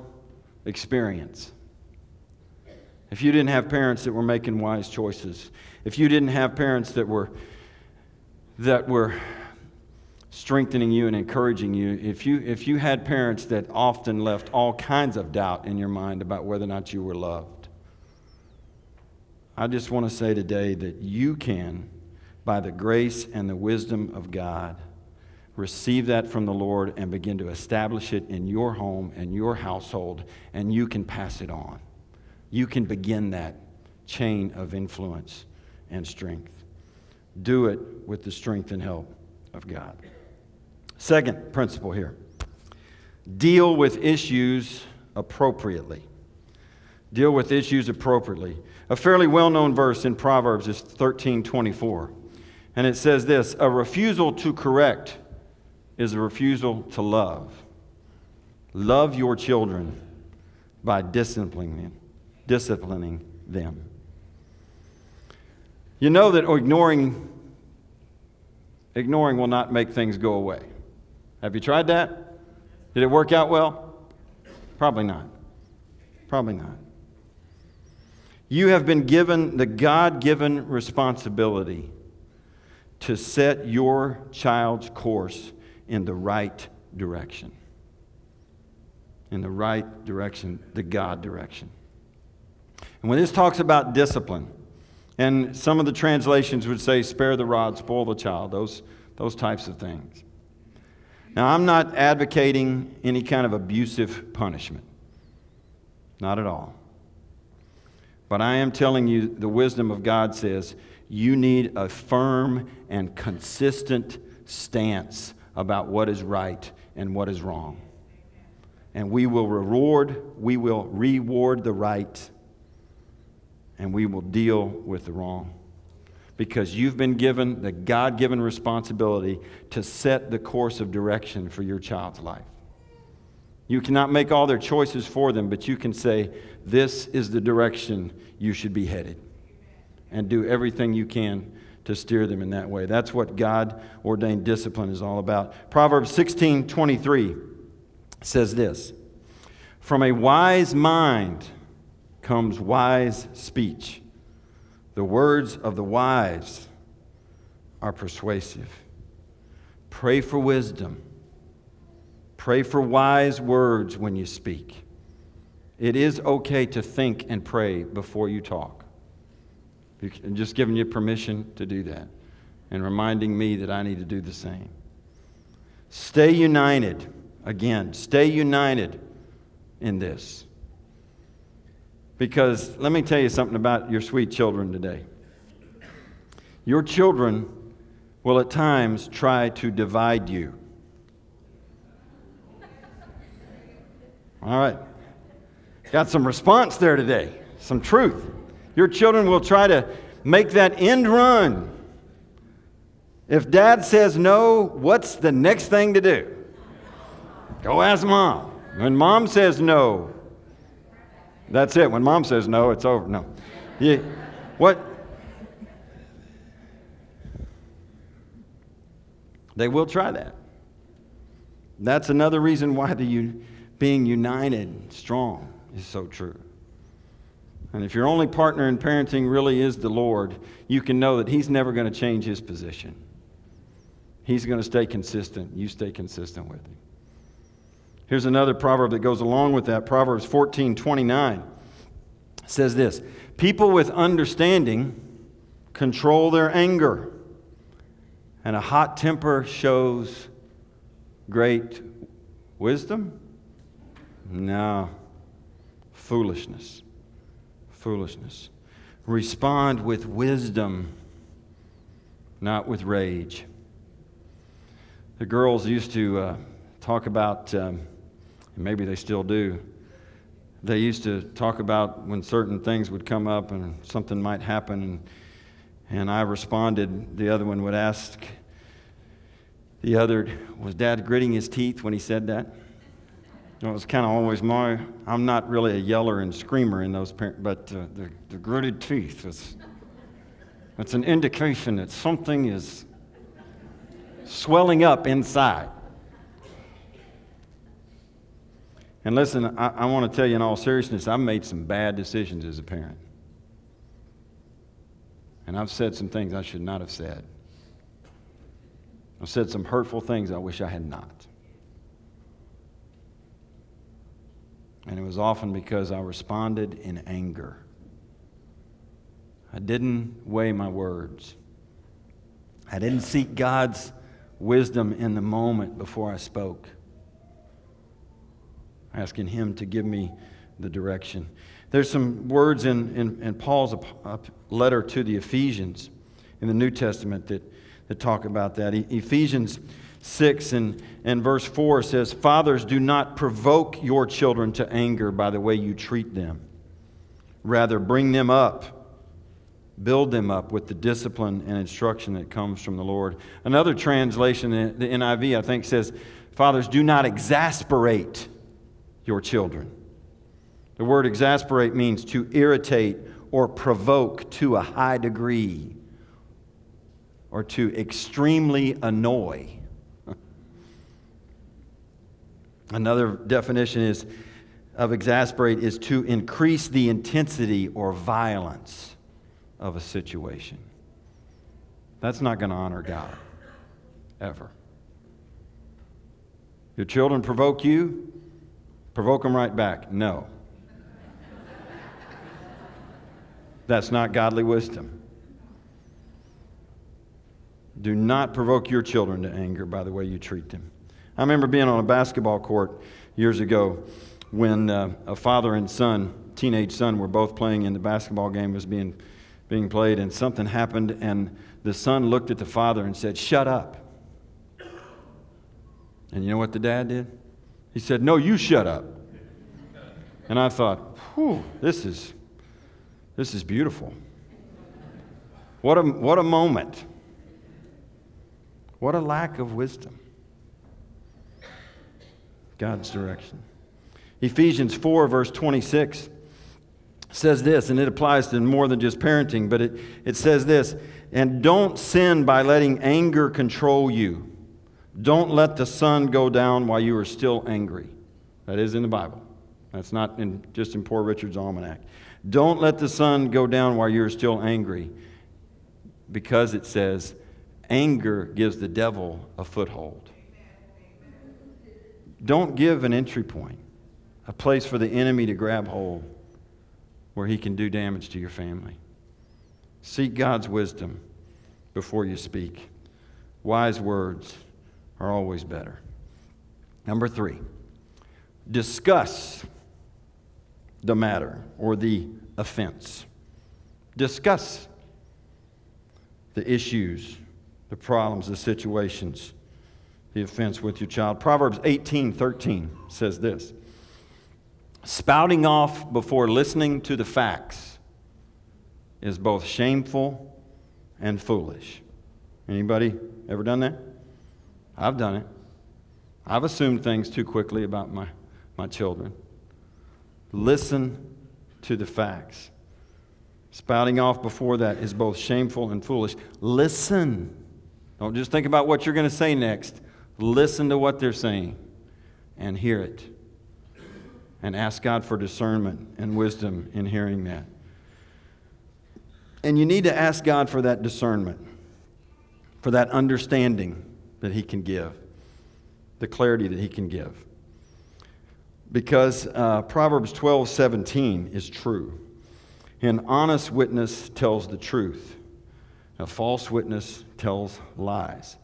experience, 0.66 1.52
if 3.10 3.22
you 3.22 3.32
didn't 3.32 3.50
have 3.50 3.68
parents 3.68 4.04
that 4.06 4.14
were 4.14 4.24
making 4.24 4.60
wise 4.60 4.90
choices, 4.90 5.52
if 5.84 6.00
you 6.00 6.08
didn't 6.08 6.30
have 6.30 6.56
parents 6.56 6.92
that 6.94 7.08
were 7.08 7.30
that 8.60 8.88
were 8.88 9.16
strengthening 10.30 10.92
you 10.92 11.08
and 11.08 11.16
encouraging 11.16 11.74
you, 11.74 12.00
if 12.02 12.26
you 12.26 12.40
if 12.40 12.68
you 12.68 12.78
had 12.78 13.06
parents 13.06 13.46
that 13.46 13.66
often 13.72 14.24
left 14.24 14.50
all 14.54 14.74
kinds 14.74 15.18
of 15.18 15.32
doubt 15.32 15.66
in 15.66 15.78
your 15.78 15.90
mind 15.90 16.22
about 16.22 16.46
whether 16.46 16.64
or 16.64 16.68
not 16.68 16.94
you 16.94 17.04
were 17.04 17.16
loved, 17.16 17.68
I 19.58 19.68
just 19.68 19.92
want 19.92 20.10
to 20.10 20.16
say 20.16 20.34
today 20.34 20.74
that 20.76 20.96
you 20.98 21.36
can 21.36 21.90
by 22.44 22.60
the 22.60 22.72
grace 22.72 23.28
and 23.34 23.50
the 23.50 23.56
wisdom 23.56 24.14
of 24.16 24.32
God, 24.32 24.82
receive 25.56 26.08
that 26.08 26.28
from 26.28 26.46
the 26.46 26.54
Lord 26.54 26.94
and 26.98 27.12
begin 27.12 27.38
to 27.40 27.50
establish 27.50 28.14
it 28.14 28.28
in 28.30 28.48
your 28.48 28.74
home 28.74 29.12
and 29.16 29.34
your 29.34 29.56
household, 29.56 30.24
and 30.54 30.74
you 30.74 30.88
can 30.88 31.04
pass 31.04 31.42
it 31.42 31.50
on. 31.50 31.80
You 32.50 32.68
can 32.68 32.86
begin 32.86 33.32
that 33.32 33.56
chain 34.06 34.52
of 34.56 34.74
influence 34.74 35.46
and 35.90 36.06
strength. 36.06 36.64
Do 37.42 37.68
it 37.68 37.80
with 38.06 38.24
the 38.24 38.32
strength 38.32 38.72
and 38.72 38.82
help 38.82 39.14
of 39.54 39.68
God. 39.68 39.98
Second 40.98 41.54
principle 41.54 41.92
here 41.92 42.16
deal 43.38 43.76
with 43.76 43.98
issues 44.04 44.84
appropriately. 45.16 46.04
Deal 47.14 47.32
with 47.32 47.52
issues 47.52 47.90
appropriately. 47.90 48.58
A 48.90 48.96
fairly 48.96 49.28
well 49.28 49.50
known 49.50 49.76
verse 49.76 50.06
in 50.06 50.16
Proverbs 50.16 50.68
is 50.68 50.82
13 50.82 51.44
24. 51.44 52.12
And 52.76 52.88
it 52.88 52.96
says 52.96 53.26
this 53.26 53.56
a 53.60 53.70
refusal 53.70 54.34
to 54.34 54.54
correct 54.54 55.18
is 55.98 56.14
a 56.14 56.20
refusal 56.20 56.84
to 56.84 57.02
love. 57.02 57.54
Love 58.74 59.16
your 59.16 59.36
children, 59.36 60.00
by 60.84 61.02
disciplining, 61.02 61.76
them. 61.76 62.00
disciplining 62.48 63.26
them. 63.46 63.84
You 66.00 66.10
know 66.10 66.32
that 66.32 66.50
ignoring, 66.50 67.30
ignoring 68.96 69.38
will 69.38 69.48
not 69.48 69.74
make 69.74 69.92
things 69.92 70.18
go 70.18 70.34
away. 70.34 70.62
Have 71.42 71.54
you 71.54 71.62
tried 71.62 71.88
that? 71.88 72.40
Did 72.94 73.04
it 73.04 73.08
work 73.08 73.32
out 73.32 73.50
well? 73.50 73.96
Probably 74.78 75.04
not. 75.04 75.28
Probably 76.28 76.54
not. 76.54 76.78
You 78.48 78.70
have 78.70 78.86
been 78.86 79.06
given 79.06 79.58
the 79.58 79.66
God 79.66 80.22
given 80.22 80.68
responsibility 80.68 81.90
to 83.02 83.18
set 83.18 83.68
your 83.68 84.20
child's 84.32 84.90
course 84.90 85.52
in 85.88 86.06
the 86.06 86.14
right 86.14 86.68
direction. 86.96 87.52
In 89.32 89.42
the 89.42 89.50
right 89.50 90.06
direction, 90.06 90.60
the 90.74 90.84
God 90.84 91.22
direction. 91.22 91.70
And 93.02 93.10
when 93.10 93.20
this 93.20 93.32
talks 93.32 93.60
about 93.60 93.94
discipline, 93.94 94.48
and 95.18 95.56
some 95.56 95.80
of 95.80 95.86
the 95.86 95.92
translations 95.92 96.68
would 96.68 96.82
say, 96.82 97.02
spare 97.04 97.36
the 97.36 97.46
rod, 97.46 97.78
spoil 97.78 98.06
the 98.06 98.16
child, 98.16 98.52
those, 98.52 98.82
those 99.18 99.36
types 99.36 99.68
of 99.68 99.78
things. 99.78 100.24
Now, 101.36 101.48
I'm 101.48 101.66
not 101.66 101.96
advocating 101.96 102.96
any 103.04 103.24
kind 103.24 103.46
of 103.46 103.54
abusive 103.54 104.34
punishment. 104.34 104.84
Not 106.20 106.40
at 106.40 106.46
all. 106.46 106.76
But 108.30 108.42
I 108.42 108.56
am 108.56 108.72
telling 108.72 109.08
you, 109.08 109.28
the 109.28 109.50
wisdom 109.50 109.92
of 109.92 110.04
God 110.04 110.36
says 110.36 110.76
you 111.12 111.36
need 111.36 111.74
a 111.76 111.90
firm 111.90 112.70
and 112.88 113.14
consistent 113.18 114.18
stance 114.46 115.34
about 115.58 115.88
what 115.88 116.08
is 116.08 116.24
right 116.24 116.72
and 116.96 117.14
what 117.14 117.28
is 117.28 117.42
wrong. 117.42 117.82
And 118.94 119.12
we 119.12 119.26
will 119.26 119.50
reward, 119.50 120.40
we 120.40 120.56
will 120.56 120.86
reward 120.86 121.66
the 121.66 121.74
right, 121.74 122.30
and 123.78 123.94
we 123.94 124.06
will 124.06 124.22
deal 124.22 124.66
with 124.66 125.04
the 125.04 125.12
wrong. 125.12 125.54
Because 126.38 126.74
you've 126.74 126.96
been 126.96 127.16
given 127.16 127.62
the 127.62 127.74
God 127.74 128.18
given 128.18 128.40
responsibility 128.40 129.42
to 129.72 129.84
set 129.84 130.32
the 130.32 130.40
course 130.40 130.80
of 130.80 130.92
direction 130.92 131.50
for 131.50 131.62
your 131.62 131.80
child's 131.80 132.22
life. 132.22 132.46
You 133.68 133.82
cannot 133.82 134.14
make 134.14 134.32
all 134.32 134.48
their 134.48 134.58
choices 134.58 135.06
for 135.06 135.34
them, 135.34 135.50
but 135.50 135.68
you 135.68 135.76
can 135.76 135.92
say, 135.92 136.32
This 136.66 137.08
is 137.08 137.32
the 137.32 137.42
direction 137.42 138.14
you 138.40 138.54
should 138.54 138.72
be 138.72 138.86
headed. 138.86 139.22
And 140.12 140.28
do 140.28 140.46
everything 140.46 140.94
you 140.94 141.06
can 141.06 141.54
to 141.86 141.96
steer 141.96 142.28
them 142.28 142.42
in 142.42 142.52
that 142.52 142.70
way. 142.70 142.86
That's 142.86 143.14
what 143.14 143.36
God 143.36 143.82
ordained 144.04 144.44
discipline 144.44 144.90
is 144.90 145.02
all 145.02 145.20
about. 145.20 145.72
Proverbs 145.72 146.12
16 146.12 146.68
23 146.68 147.36
says 148.22 148.56
this 148.56 148.94
From 149.80 150.04
a 150.04 150.12
wise 150.12 150.76
mind 150.76 151.46
comes 152.22 152.60
wise 152.60 153.28
speech. 153.34 154.02
The 154.94 155.04
words 155.04 155.58
of 155.58 155.76
the 155.76 155.84
wise 155.84 156.68
are 157.82 157.94
persuasive. 157.94 158.70
Pray 159.90 160.22
for 160.22 160.38
wisdom. 160.38 161.02
Pray 162.38 162.64
for 162.64 162.82
wise 162.82 163.40
words 163.40 163.98
when 163.98 164.16
you 164.16 164.26
speak. 164.26 164.84
It 165.78 165.96
is 165.96 166.20
okay 166.22 166.66
to 166.68 166.82
think 166.82 167.26
and 167.30 167.44
pray 167.44 167.84
before 167.84 168.30
you 168.30 168.42
talk. 168.42 168.81
I'm 170.02 170.36
just 170.36 170.56
giving 170.56 170.76
you 170.76 170.86
permission 170.86 171.52
to 171.56 171.66
do 171.66 171.84
that 171.84 172.08
and 172.72 172.84
reminding 172.84 173.38
me 173.38 173.58
that 173.58 173.70
I 173.70 173.84
need 173.84 174.00
to 174.00 174.06
do 174.06 174.22
the 174.22 174.34
same. 174.34 174.70
Stay 175.90 176.32
united. 176.32 177.14
Again, 177.46 177.94
stay 177.94 178.26
united 178.26 179.00
in 179.80 180.00
this. 180.00 180.46
Because 182.18 182.78
let 182.78 182.92
me 182.92 183.02
tell 183.02 183.20
you 183.20 183.30
something 183.30 183.56
about 183.56 183.92
your 183.92 184.02
sweet 184.02 184.32
children 184.32 184.72
today. 184.72 185.06
Your 186.66 186.84
children 186.84 187.74
will 188.24 188.40
at 188.40 188.50
times 188.50 189.08
try 189.08 189.50
to 189.50 189.72
divide 189.72 190.30
you. 190.30 190.54
All 194.42 194.60
right. 194.60 194.78
Got 195.92 196.10
some 196.10 196.26
response 196.26 196.78
there 196.78 196.96
today, 196.96 197.34
some 197.60 197.82
truth. 197.82 198.24
Your 198.76 198.88
children 198.88 199.30
will 199.30 199.42
try 199.42 199.68
to 199.68 199.88
make 200.24 200.52
that 200.52 200.80
end 200.82 201.08
run. 201.08 201.70
If 203.28 203.50
dad 203.50 203.86
says 203.86 204.18
no, 204.18 204.62
what's 204.62 205.16
the 205.16 205.32
next 205.32 205.68
thing 205.68 205.94
to 205.94 206.02
do? 206.02 206.36
Go 207.64 207.82
ask 207.82 208.06
mom. 208.06 208.52
When 208.78 208.96
mom 208.96 209.28
says 209.28 209.62
no, 209.62 210.14
that's 211.50 211.76
it. 211.76 211.90
When 211.92 212.04
mom 212.04 212.24
says 212.24 212.48
no, 212.48 212.72
it's 212.72 212.86
over. 212.86 213.08
No. 213.08 213.26
Yeah. 213.80 213.98
What? 214.58 214.80
They 219.56 219.68
will 219.68 219.86
try 219.86 220.12
that. 220.12 220.36
That's 221.80 222.10
another 222.10 222.40
reason 222.40 222.76
why 222.76 222.94
the 222.94 223.34
being 223.80 224.06
united, 224.06 224.94
strong, 224.94 225.52
is 225.76 225.86
so 225.86 226.06
true. 226.06 226.40
And 227.74 227.84
if 227.84 227.96
your 227.96 228.06
only 228.06 228.28
partner 228.28 228.68
in 228.68 228.78
parenting 228.78 229.32
really 229.32 229.62
is 229.62 229.78
the 229.78 229.90
Lord, 229.90 230.36
you 230.68 230.82
can 230.82 231.00
know 231.00 231.18
that 231.18 231.30
He's 231.30 231.50
never 231.50 231.72
going 231.72 231.92
to 231.92 231.98
change 231.98 232.26
His 232.26 232.42
position. 232.42 232.96
He's 234.24 234.46
going 234.46 234.60
to 234.60 234.64
stay 234.64 234.86
consistent. 234.86 235.56
You 235.56 235.68
stay 235.68 235.92
consistent 235.92 236.48
with 236.48 236.66
Him. 236.66 236.78
Here's 238.08 238.26
another 238.26 238.54
proverb 238.54 238.92
that 238.92 239.00
goes 239.00 239.22
along 239.22 239.54
with 239.54 239.66
that. 239.66 239.86
Proverbs 239.86 240.26
14 240.26 240.76
29 240.76 241.44
says 242.46 242.76
this 242.76 243.02
People 243.38 243.72
with 243.72 243.90
understanding 243.90 245.08
control 245.72 246.30
their 246.30 246.54
anger, 246.56 247.14
and 248.44 248.56
a 248.56 248.62
hot 248.62 248.98
temper 248.98 249.46
shows 249.46 250.28
great 251.30 251.82
wisdom? 252.60 253.20
No, 254.30 254.90
foolishness. 255.94 256.84
Foolishness. 257.82 258.50
Respond 259.06 259.84
with 259.84 260.06
wisdom, 260.06 260.94
not 262.40 262.68
with 262.68 262.84
rage. 262.84 263.46
The 265.18 265.26
girls 265.26 265.68
used 265.68 265.92
to 265.94 266.20
uh, 266.20 266.38
talk 266.80 267.08
about. 267.08 267.54
Um, 267.54 267.82
and 268.56 268.64
maybe 268.64 268.86
they 268.86 268.96
still 268.96 269.24
do. 269.24 269.60
They 270.64 270.78
used 270.78 271.04
to 271.04 271.22
talk 271.22 271.60
about 271.60 272.06
when 272.06 272.22
certain 272.22 272.60
things 272.60 272.92
would 272.92 273.06
come 273.06 273.28
up 273.28 273.52
and 273.52 273.84
something 273.84 274.22
might 274.22 274.42
happen, 274.42 274.84
and, 274.84 275.10
and 275.90 276.12
I 276.12 276.22
responded. 276.22 277.18
The 277.18 277.30
other 277.30 277.46
one 277.46 277.64
would 277.64 277.74
ask, 277.74 278.24
the 279.82 279.96
other, 279.96 280.30
was 280.60 280.76
dad 280.76 281.06
gritting 281.06 281.34
his 281.34 281.50
teeth 281.50 281.82
when 281.82 281.94
he 281.94 282.00
said 282.00 282.28
that? 282.28 282.54
It 283.64 283.72
was 283.72 283.86
kind 283.86 284.04
of 284.04 284.12
always 284.12 284.42
my, 284.42 284.80
I'm 285.06 285.26
not 285.26 285.48
really 285.48 285.74
a 285.74 285.80
yeller 285.80 286.22
and 286.22 286.34
screamer 286.34 286.82
in 286.82 286.92
those, 286.92 287.12
parents, 287.12 287.40
but 287.44 287.72
uh, 287.72 287.86
the, 287.94 288.10
the 288.30 288.38
gritted 288.38 288.82
teeth 288.82 289.24
is, 289.24 289.56
it's 290.80 290.96
an 290.96 291.04
indication 291.04 291.76
that 291.76 291.92
something 291.92 292.46
is 292.46 292.86
swelling 294.26 294.84
up 294.84 295.06
inside. 295.06 295.70
And 299.06 299.14
listen, 299.14 299.58
I, 299.60 299.68
I 299.68 299.86
want 299.86 300.12
to 300.12 300.16
tell 300.16 300.26
you 300.26 300.36
in 300.36 300.42
all 300.42 300.56
seriousness, 300.56 301.08
I've 301.08 301.20
made 301.20 301.46
some 301.46 301.64
bad 301.66 301.96
decisions 301.96 302.46
as 302.46 302.58
a 302.58 302.64
parent. 302.64 302.98
And 305.46 305.58
I've 305.58 305.72
said 305.72 305.94
some 305.94 306.10
things 306.10 306.34
I 306.34 306.42
should 306.42 306.62
not 306.62 306.82
have 306.82 306.92
said. 306.92 307.24
I've 309.22 309.30
said 309.30 309.52
some 309.52 309.66
hurtful 309.66 310.02
things 310.02 310.32
I 310.32 310.38
wish 310.38 310.62
I 310.62 310.68
had 310.68 310.84
not. 310.84 311.21
And 314.88 314.98
it 314.98 315.04
was 315.04 315.18
often 315.18 315.54
because 315.54 315.92
I 315.92 316.00
responded 316.00 316.76
in 316.76 317.00
anger. 317.00 317.58
I 319.54 319.60
didn't 319.60 320.26
weigh 320.26 320.52
my 320.52 320.68
words. 320.68 321.36
I 322.72 322.80
didn't 322.80 323.02
seek 323.02 323.36
God's 323.36 323.92
wisdom 324.40 324.94
in 324.94 325.14
the 325.14 325.22
moment 325.22 325.78
before 325.78 326.12
I 326.12 326.18
spoke 326.18 326.68
asking 328.94 329.28
Him 329.28 329.54
to 329.56 329.66
give 329.66 329.86
me 329.86 330.12
the 330.60 330.70
direction. 330.70 331.30
There's 331.72 331.90
some 331.90 332.28
words 332.28 332.66
in, 332.66 332.96
in, 332.96 333.22
in 333.22 333.34
Paul's 333.36 333.74
letter 334.50 334.82
to 334.84 335.04
the 335.04 335.16
Ephesians 335.16 335.90
in 336.42 336.48
the 336.48 336.54
New 336.54 336.72
Testament 336.72 337.28
that, 337.28 337.42
that 337.88 338.00
talk 338.00 338.26
about 338.26 338.56
that. 338.56 338.74
Ephesians 338.74 339.60
6 340.02 340.54
and, 340.54 340.82
and 341.04 341.24
verse 341.24 341.46
4 341.46 341.84
says, 341.84 342.12
Fathers, 342.12 342.66
do 342.66 342.80
not 342.80 343.16
provoke 343.16 343.84
your 343.84 344.06
children 344.06 344.52
to 344.54 344.72
anger 344.72 345.12
by 345.12 345.30
the 345.30 345.40
way 345.40 345.56
you 345.56 345.74
treat 345.74 346.16
them. 346.16 346.42
Rather, 347.44 347.80
bring 347.80 348.12
them 348.12 348.30
up, 348.30 349.00
build 349.82 350.12
them 350.12 350.30
up 350.30 350.52
with 350.52 350.68
the 350.68 350.74
discipline 350.74 351.44
and 351.48 351.58
instruction 351.58 352.16
that 352.16 352.30
comes 352.30 352.62
from 352.62 352.78
the 352.78 352.84
Lord. 352.84 353.18
Another 353.44 353.74
translation, 353.74 354.52
the 354.52 354.88
NIV, 354.88 355.38
I 355.38 355.42
think, 355.42 355.66
says, 355.66 355.94
Fathers, 356.34 356.68
do 356.68 356.82
not 356.82 357.06
exasperate 357.06 358.28
your 359.06 359.22
children. 359.22 359.72
The 360.76 360.86
word 360.86 361.06
exasperate 361.06 361.76
means 361.76 362.06
to 362.06 362.28
irritate 362.32 362.98
or 363.30 363.48
provoke 363.48 364.30
to 364.32 364.56
a 364.56 364.62
high 364.62 364.98
degree 364.98 365.76
or 367.30 367.44
to 367.44 367.76
extremely 367.76 368.78
annoy. 368.82 369.61
Another 372.72 373.12
definition 373.12 373.82
is 373.82 374.06
of 374.76 374.94
exasperate 374.94 375.60
is 375.60 375.78
to 375.78 376.04
increase 376.04 376.70
the 376.70 376.90
intensity 376.90 377.68
or 377.70 377.92
violence 377.92 378.96
of 379.60 379.76
a 379.76 379.82
situation. 379.82 380.58
That's 382.00 382.22
not 382.22 382.40
going 382.40 382.50
to 382.50 382.56
honor 382.56 382.82
God, 382.82 383.16
ever. 384.20 384.50
Your 386.78 386.86
children 386.86 387.22
provoke 387.22 387.64
you, 387.64 388.12
provoke 388.94 389.24
them 389.24 389.36
right 389.36 389.56
back. 389.56 389.92
No. 389.92 390.28
That's 393.68 393.92
not 393.92 394.14
godly 394.14 394.44
wisdom. 394.44 395.02
Do 397.80 397.96
not 397.96 398.34
provoke 398.34 398.70
your 398.70 398.82
children 398.82 399.24
to 399.24 399.30
anger 399.30 399.66
by 399.66 399.84
the 399.84 399.92
way 399.92 400.06
you 400.06 400.18
treat 400.18 400.50
them. 400.50 400.71
I 401.22 401.24
remember 401.24 401.46
being 401.46 401.68
on 401.68 401.80
a 401.80 401.84
basketball 401.84 402.40
court 402.40 402.82
years 403.16 403.42
ago 403.42 403.84
when 404.32 404.72
uh, 404.72 404.96
a 405.06 405.16
father 405.16 405.54
and 405.54 405.70
son, 405.70 406.16
teenage 406.36 406.72
son, 406.72 406.98
were 406.98 407.08
both 407.08 407.36
playing 407.36 407.62
in 407.62 407.74
the 407.74 407.80
basketball 407.80 408.32
game 408.32 408.54
was 408.54 408.66
being, 408.66 409.00
being 409.48 409.70
played, 409.70 410.00
and 410.00 410.12
something 410.12 410.48
happened, 410.48 410.98
and 411.00 411.38
the 411.62 411.76
son 411.76 412.10
looked 412.10 412.32
at 412.32 412.40
the 412.40 412.46
father 412.46 412.84
and 412.84 412.98
said, 412.98 413.20
Shut 413.20 413.48
up. 413.48 413.78
And 416.12 416.24
you 416.24 416.32
know 416.32 416.40
what 416.40 416.54
the 416.54 416.60
dad 416.60 416.88
did? 416.88 417.20
He 417.72 417.80
said, 417.80 418.02
No, 418.02 418.16
you 418.16 418.36
shut 418.36 418.66
up. 418.66 418.84
And 420.28 420.40
I 420.40 420.50
thought, 420.50 420.98
whew, 421.14 421.44
this 421.62 421.86
is, 421.86 422.16
this 423.16 423.36
is 423.36 423.44
beautiful. 423.44 423.94
What 425.62 425.78
a, 425.78 425.84
what 425.84 426.18
a 426.18 426.24
moment. 426.24 426.84
What 428.80 428.96
a 428.96 429.00
lack 429.00 429.38
of 429.38 429.54
wisdom. 429.54 430.00
God's 432.62 432.92
direction. 432.92 433.42
Ephesians 434.22 434.76
4, 434.76 435.08
verse 435.08 435.32
26 435.32 436.12
says 437.10 437.42
this, 437.42 437.72
and 437.72 437.80
it 437.80 437.88
applies 437.88 438.28
to 438.28 438.40
more 438.40 438.68
than 438.68 438.80
just 438.80 439.00
parenting, 439.00 439.50
but 439.50 439.62
it, 439.62 439.80
it 440.06 440.16
says 440.16 440.46
this 440.46 440.76
and 441.12 441.42
don't 441.42 441.80
sin 441.80 442.24
by 442.24 442.44
letting 442.44 442.78
anger 442.84 443.32
control 443.32 443.90
you. 443.90 444.32
Don't 445.02 445.32
let 445.32 445.56
the 445.56 445.66
sun 445.66 446.06
go 446.06 446.30
down 446.30 446.68
while 446.68 446.80
you 446.80 446.96
are 446.98 447.04
still 447.04 447.44
angry. 447.48 447.90
That 448.46 448.60
is 448.60 448.76
in 448.76 448.84
the 448.84 448.88
Bible. 448.88 449.24
That's 449.72 449.92
not 449.92 450.20
in, 450.20 450.46
just 450.54 450.76
in 450.76 450.84
Poor 450.84 451.02
Richard's 451.02 451.38
Almanac. 451.38 451.82
Don't 452.30 452.62
let 452.62 452.78
the 452.78 452.88
sun 452.88 453.32
go 453.32 453.48
down 453.48 453.76
while 453.76 453.90
you're 453.90 454.12
still 454.12 454.40
angry 454.40 454.92
because 456.12 456.54
it 456.54 456.68
says 456.68 457.16
anger 457.72 458.26
gives 458.26 458.60
the 458.60 458.68
devil 458.68 459.28
a 459.40 459.44
foothold. 459.44 460.11
Don't 462.24 462.56
give 462.56 462.84
an 462.84 462.94
entry 462.94 463.24
point 463.24 463.58
a 464.28 464.34
place 464.34 464.66
for 464.66 464.78
the 464.78 464.88
enemy 464.88 465.26
to 465.26 465.34
grab 465.34 465.68
hold 465.68 466.04
where 467.16 467.28
he 467.28 467.38
can 467.38 467.56
do 467.56 467.70
damage 467.70 468.10
to 468.10 468.20
your 468.20 468.30
family. 468.30 468.78
Seek 469.82 470.14
God's 470.14 470.48
wisdom 470.48 471.00
before 471.74 472.06
you 472.06 472.16
speak. 472.16 472.70
Wise 473.44 473.80
words 473.80 474.36
are 475.00 475.12
always 475.12 475.44
better. 475.44 475.80
Number 476.86 477.08
three, 477.08 477.40
discuss 478.50 479.44
the 480.84 480.96
matter 480.96 481.44
or 481.58 481.76
the 481.76 482.08
offense. 482.38 483.06
Discuss 483.98 484.68
the 486.34 486.50
issues, 486.50 487.18
the 487.70 487.76
problems, 487.76 488.28
the 488.28 488.36
situations, 488.36 489.34
the 490.14 490.22
offense 490.22 490.62
with 490.62 490.80
your 490.80 490.88
child. 490.88 491.20
Proverbs 491.20 491.60
18 491.64 492.14
13 492.14 492.78
says 492.90 493.20
this 493.20 493.54
spouting 494.84 495.46
off 495.46 495.92
before 495.94 496.28
listening 496.28 496.82
to 496.82 496.96
the 496.96 497.06
facts 497.06 497.78
is 499.02 499.18
both 499.18 499.46
shameful 499.46 500.36
and 501.00 501.22
foolish. 501.22 501.82
Anybody 502.48 502.96
ever 503.30 503.44
done 503.44 503.62
that? 503.62 503.76
I've 504.78 504.98
done 504.98 505.16
it. 505.16 505.28
I've 506.26 506.44
assumed 506.44 506.84
things 506.84 507.10
too 507.10 507.24
quickly 507.24 507.64
about 507.64 507.94
my, 507.94 508.08
my 508.58 508.68
children. 508.68 509.14
Listen 510.32 511.16
to 511.64 511.76
the 511.76 511.86
facts. 511.86 512.52
Spouting 513.52 514.00
off 514.00 514.22
before 514.22 514.58
that 514.58 514.78
is 514.78 514.94
both 514.94 515.18
shameful 515.18 515.72
and 515.72 515.84
foolish. 515.84 516.16
Listen. 516.40 517.36
Don't 518.00 518.16
just 518.16 518.32
think 518.32 518.46
about 518.46 518.68
what 518.68 518.86
you're 518.86 518.96
going 518.96 519.10
to 519.10 519.16
say 519.16 519.36
next. 519.36 519.82
Listen 520.22 520.70
to 520.70 520.78
what 520.78 521.00
they're 521.00 521.14
saying 521.14 521.58
and 522.38 522.58
hear 522.58 522.82
it 522.82 523.04
and 524.44 524.56
ask 524.56 524.82
God 524.82 525.06
for 525.06 525.18
discernment 525.18 525.96
and 525.98 526.16
wisdom 526.16 526.70
in 526.74 526.86
hearing 526.86 527.24
that. 527.26 527.46
And 529.44 529.58
you 529.58 529.66
need 529.66 529.86
to 529.86 529.96
ask 529.96 530.24
God 530.24 530.50
for 530.50 530.62
that 530.62 530.82
discernment, 530.82 531.40
for 532.62 532.72
that 532.72 532.90
understanding 532.90 533.84
that 534.20 534.32
He 534.32 534.44
can 534.44 534.62
give, 534.62 534.94
the 536.00 536.08
clarity 536.08 536.48
that 536.48 536.60
He 536.60 536.68
can 536.68 536.88
give. 536.88 537.26
Because 538.72 539.28
uh, 539.28 539.64
Proverbs 539.64 540.14
12 540.14 540.48
17 540.48 541.32
is 541.34 541.50
true. 541.50 542.00
An 542.82 543.06
honest 543.08 543.52
witness 543.52 544.10
tells 544.10 544.48
the 544.48 544.58
truth, 544.58 545.16
a 546.00 546.08
false 546.08 546.50
witness 546.50 547.04
tells 547.18 547.60
lies. 547.78 548.38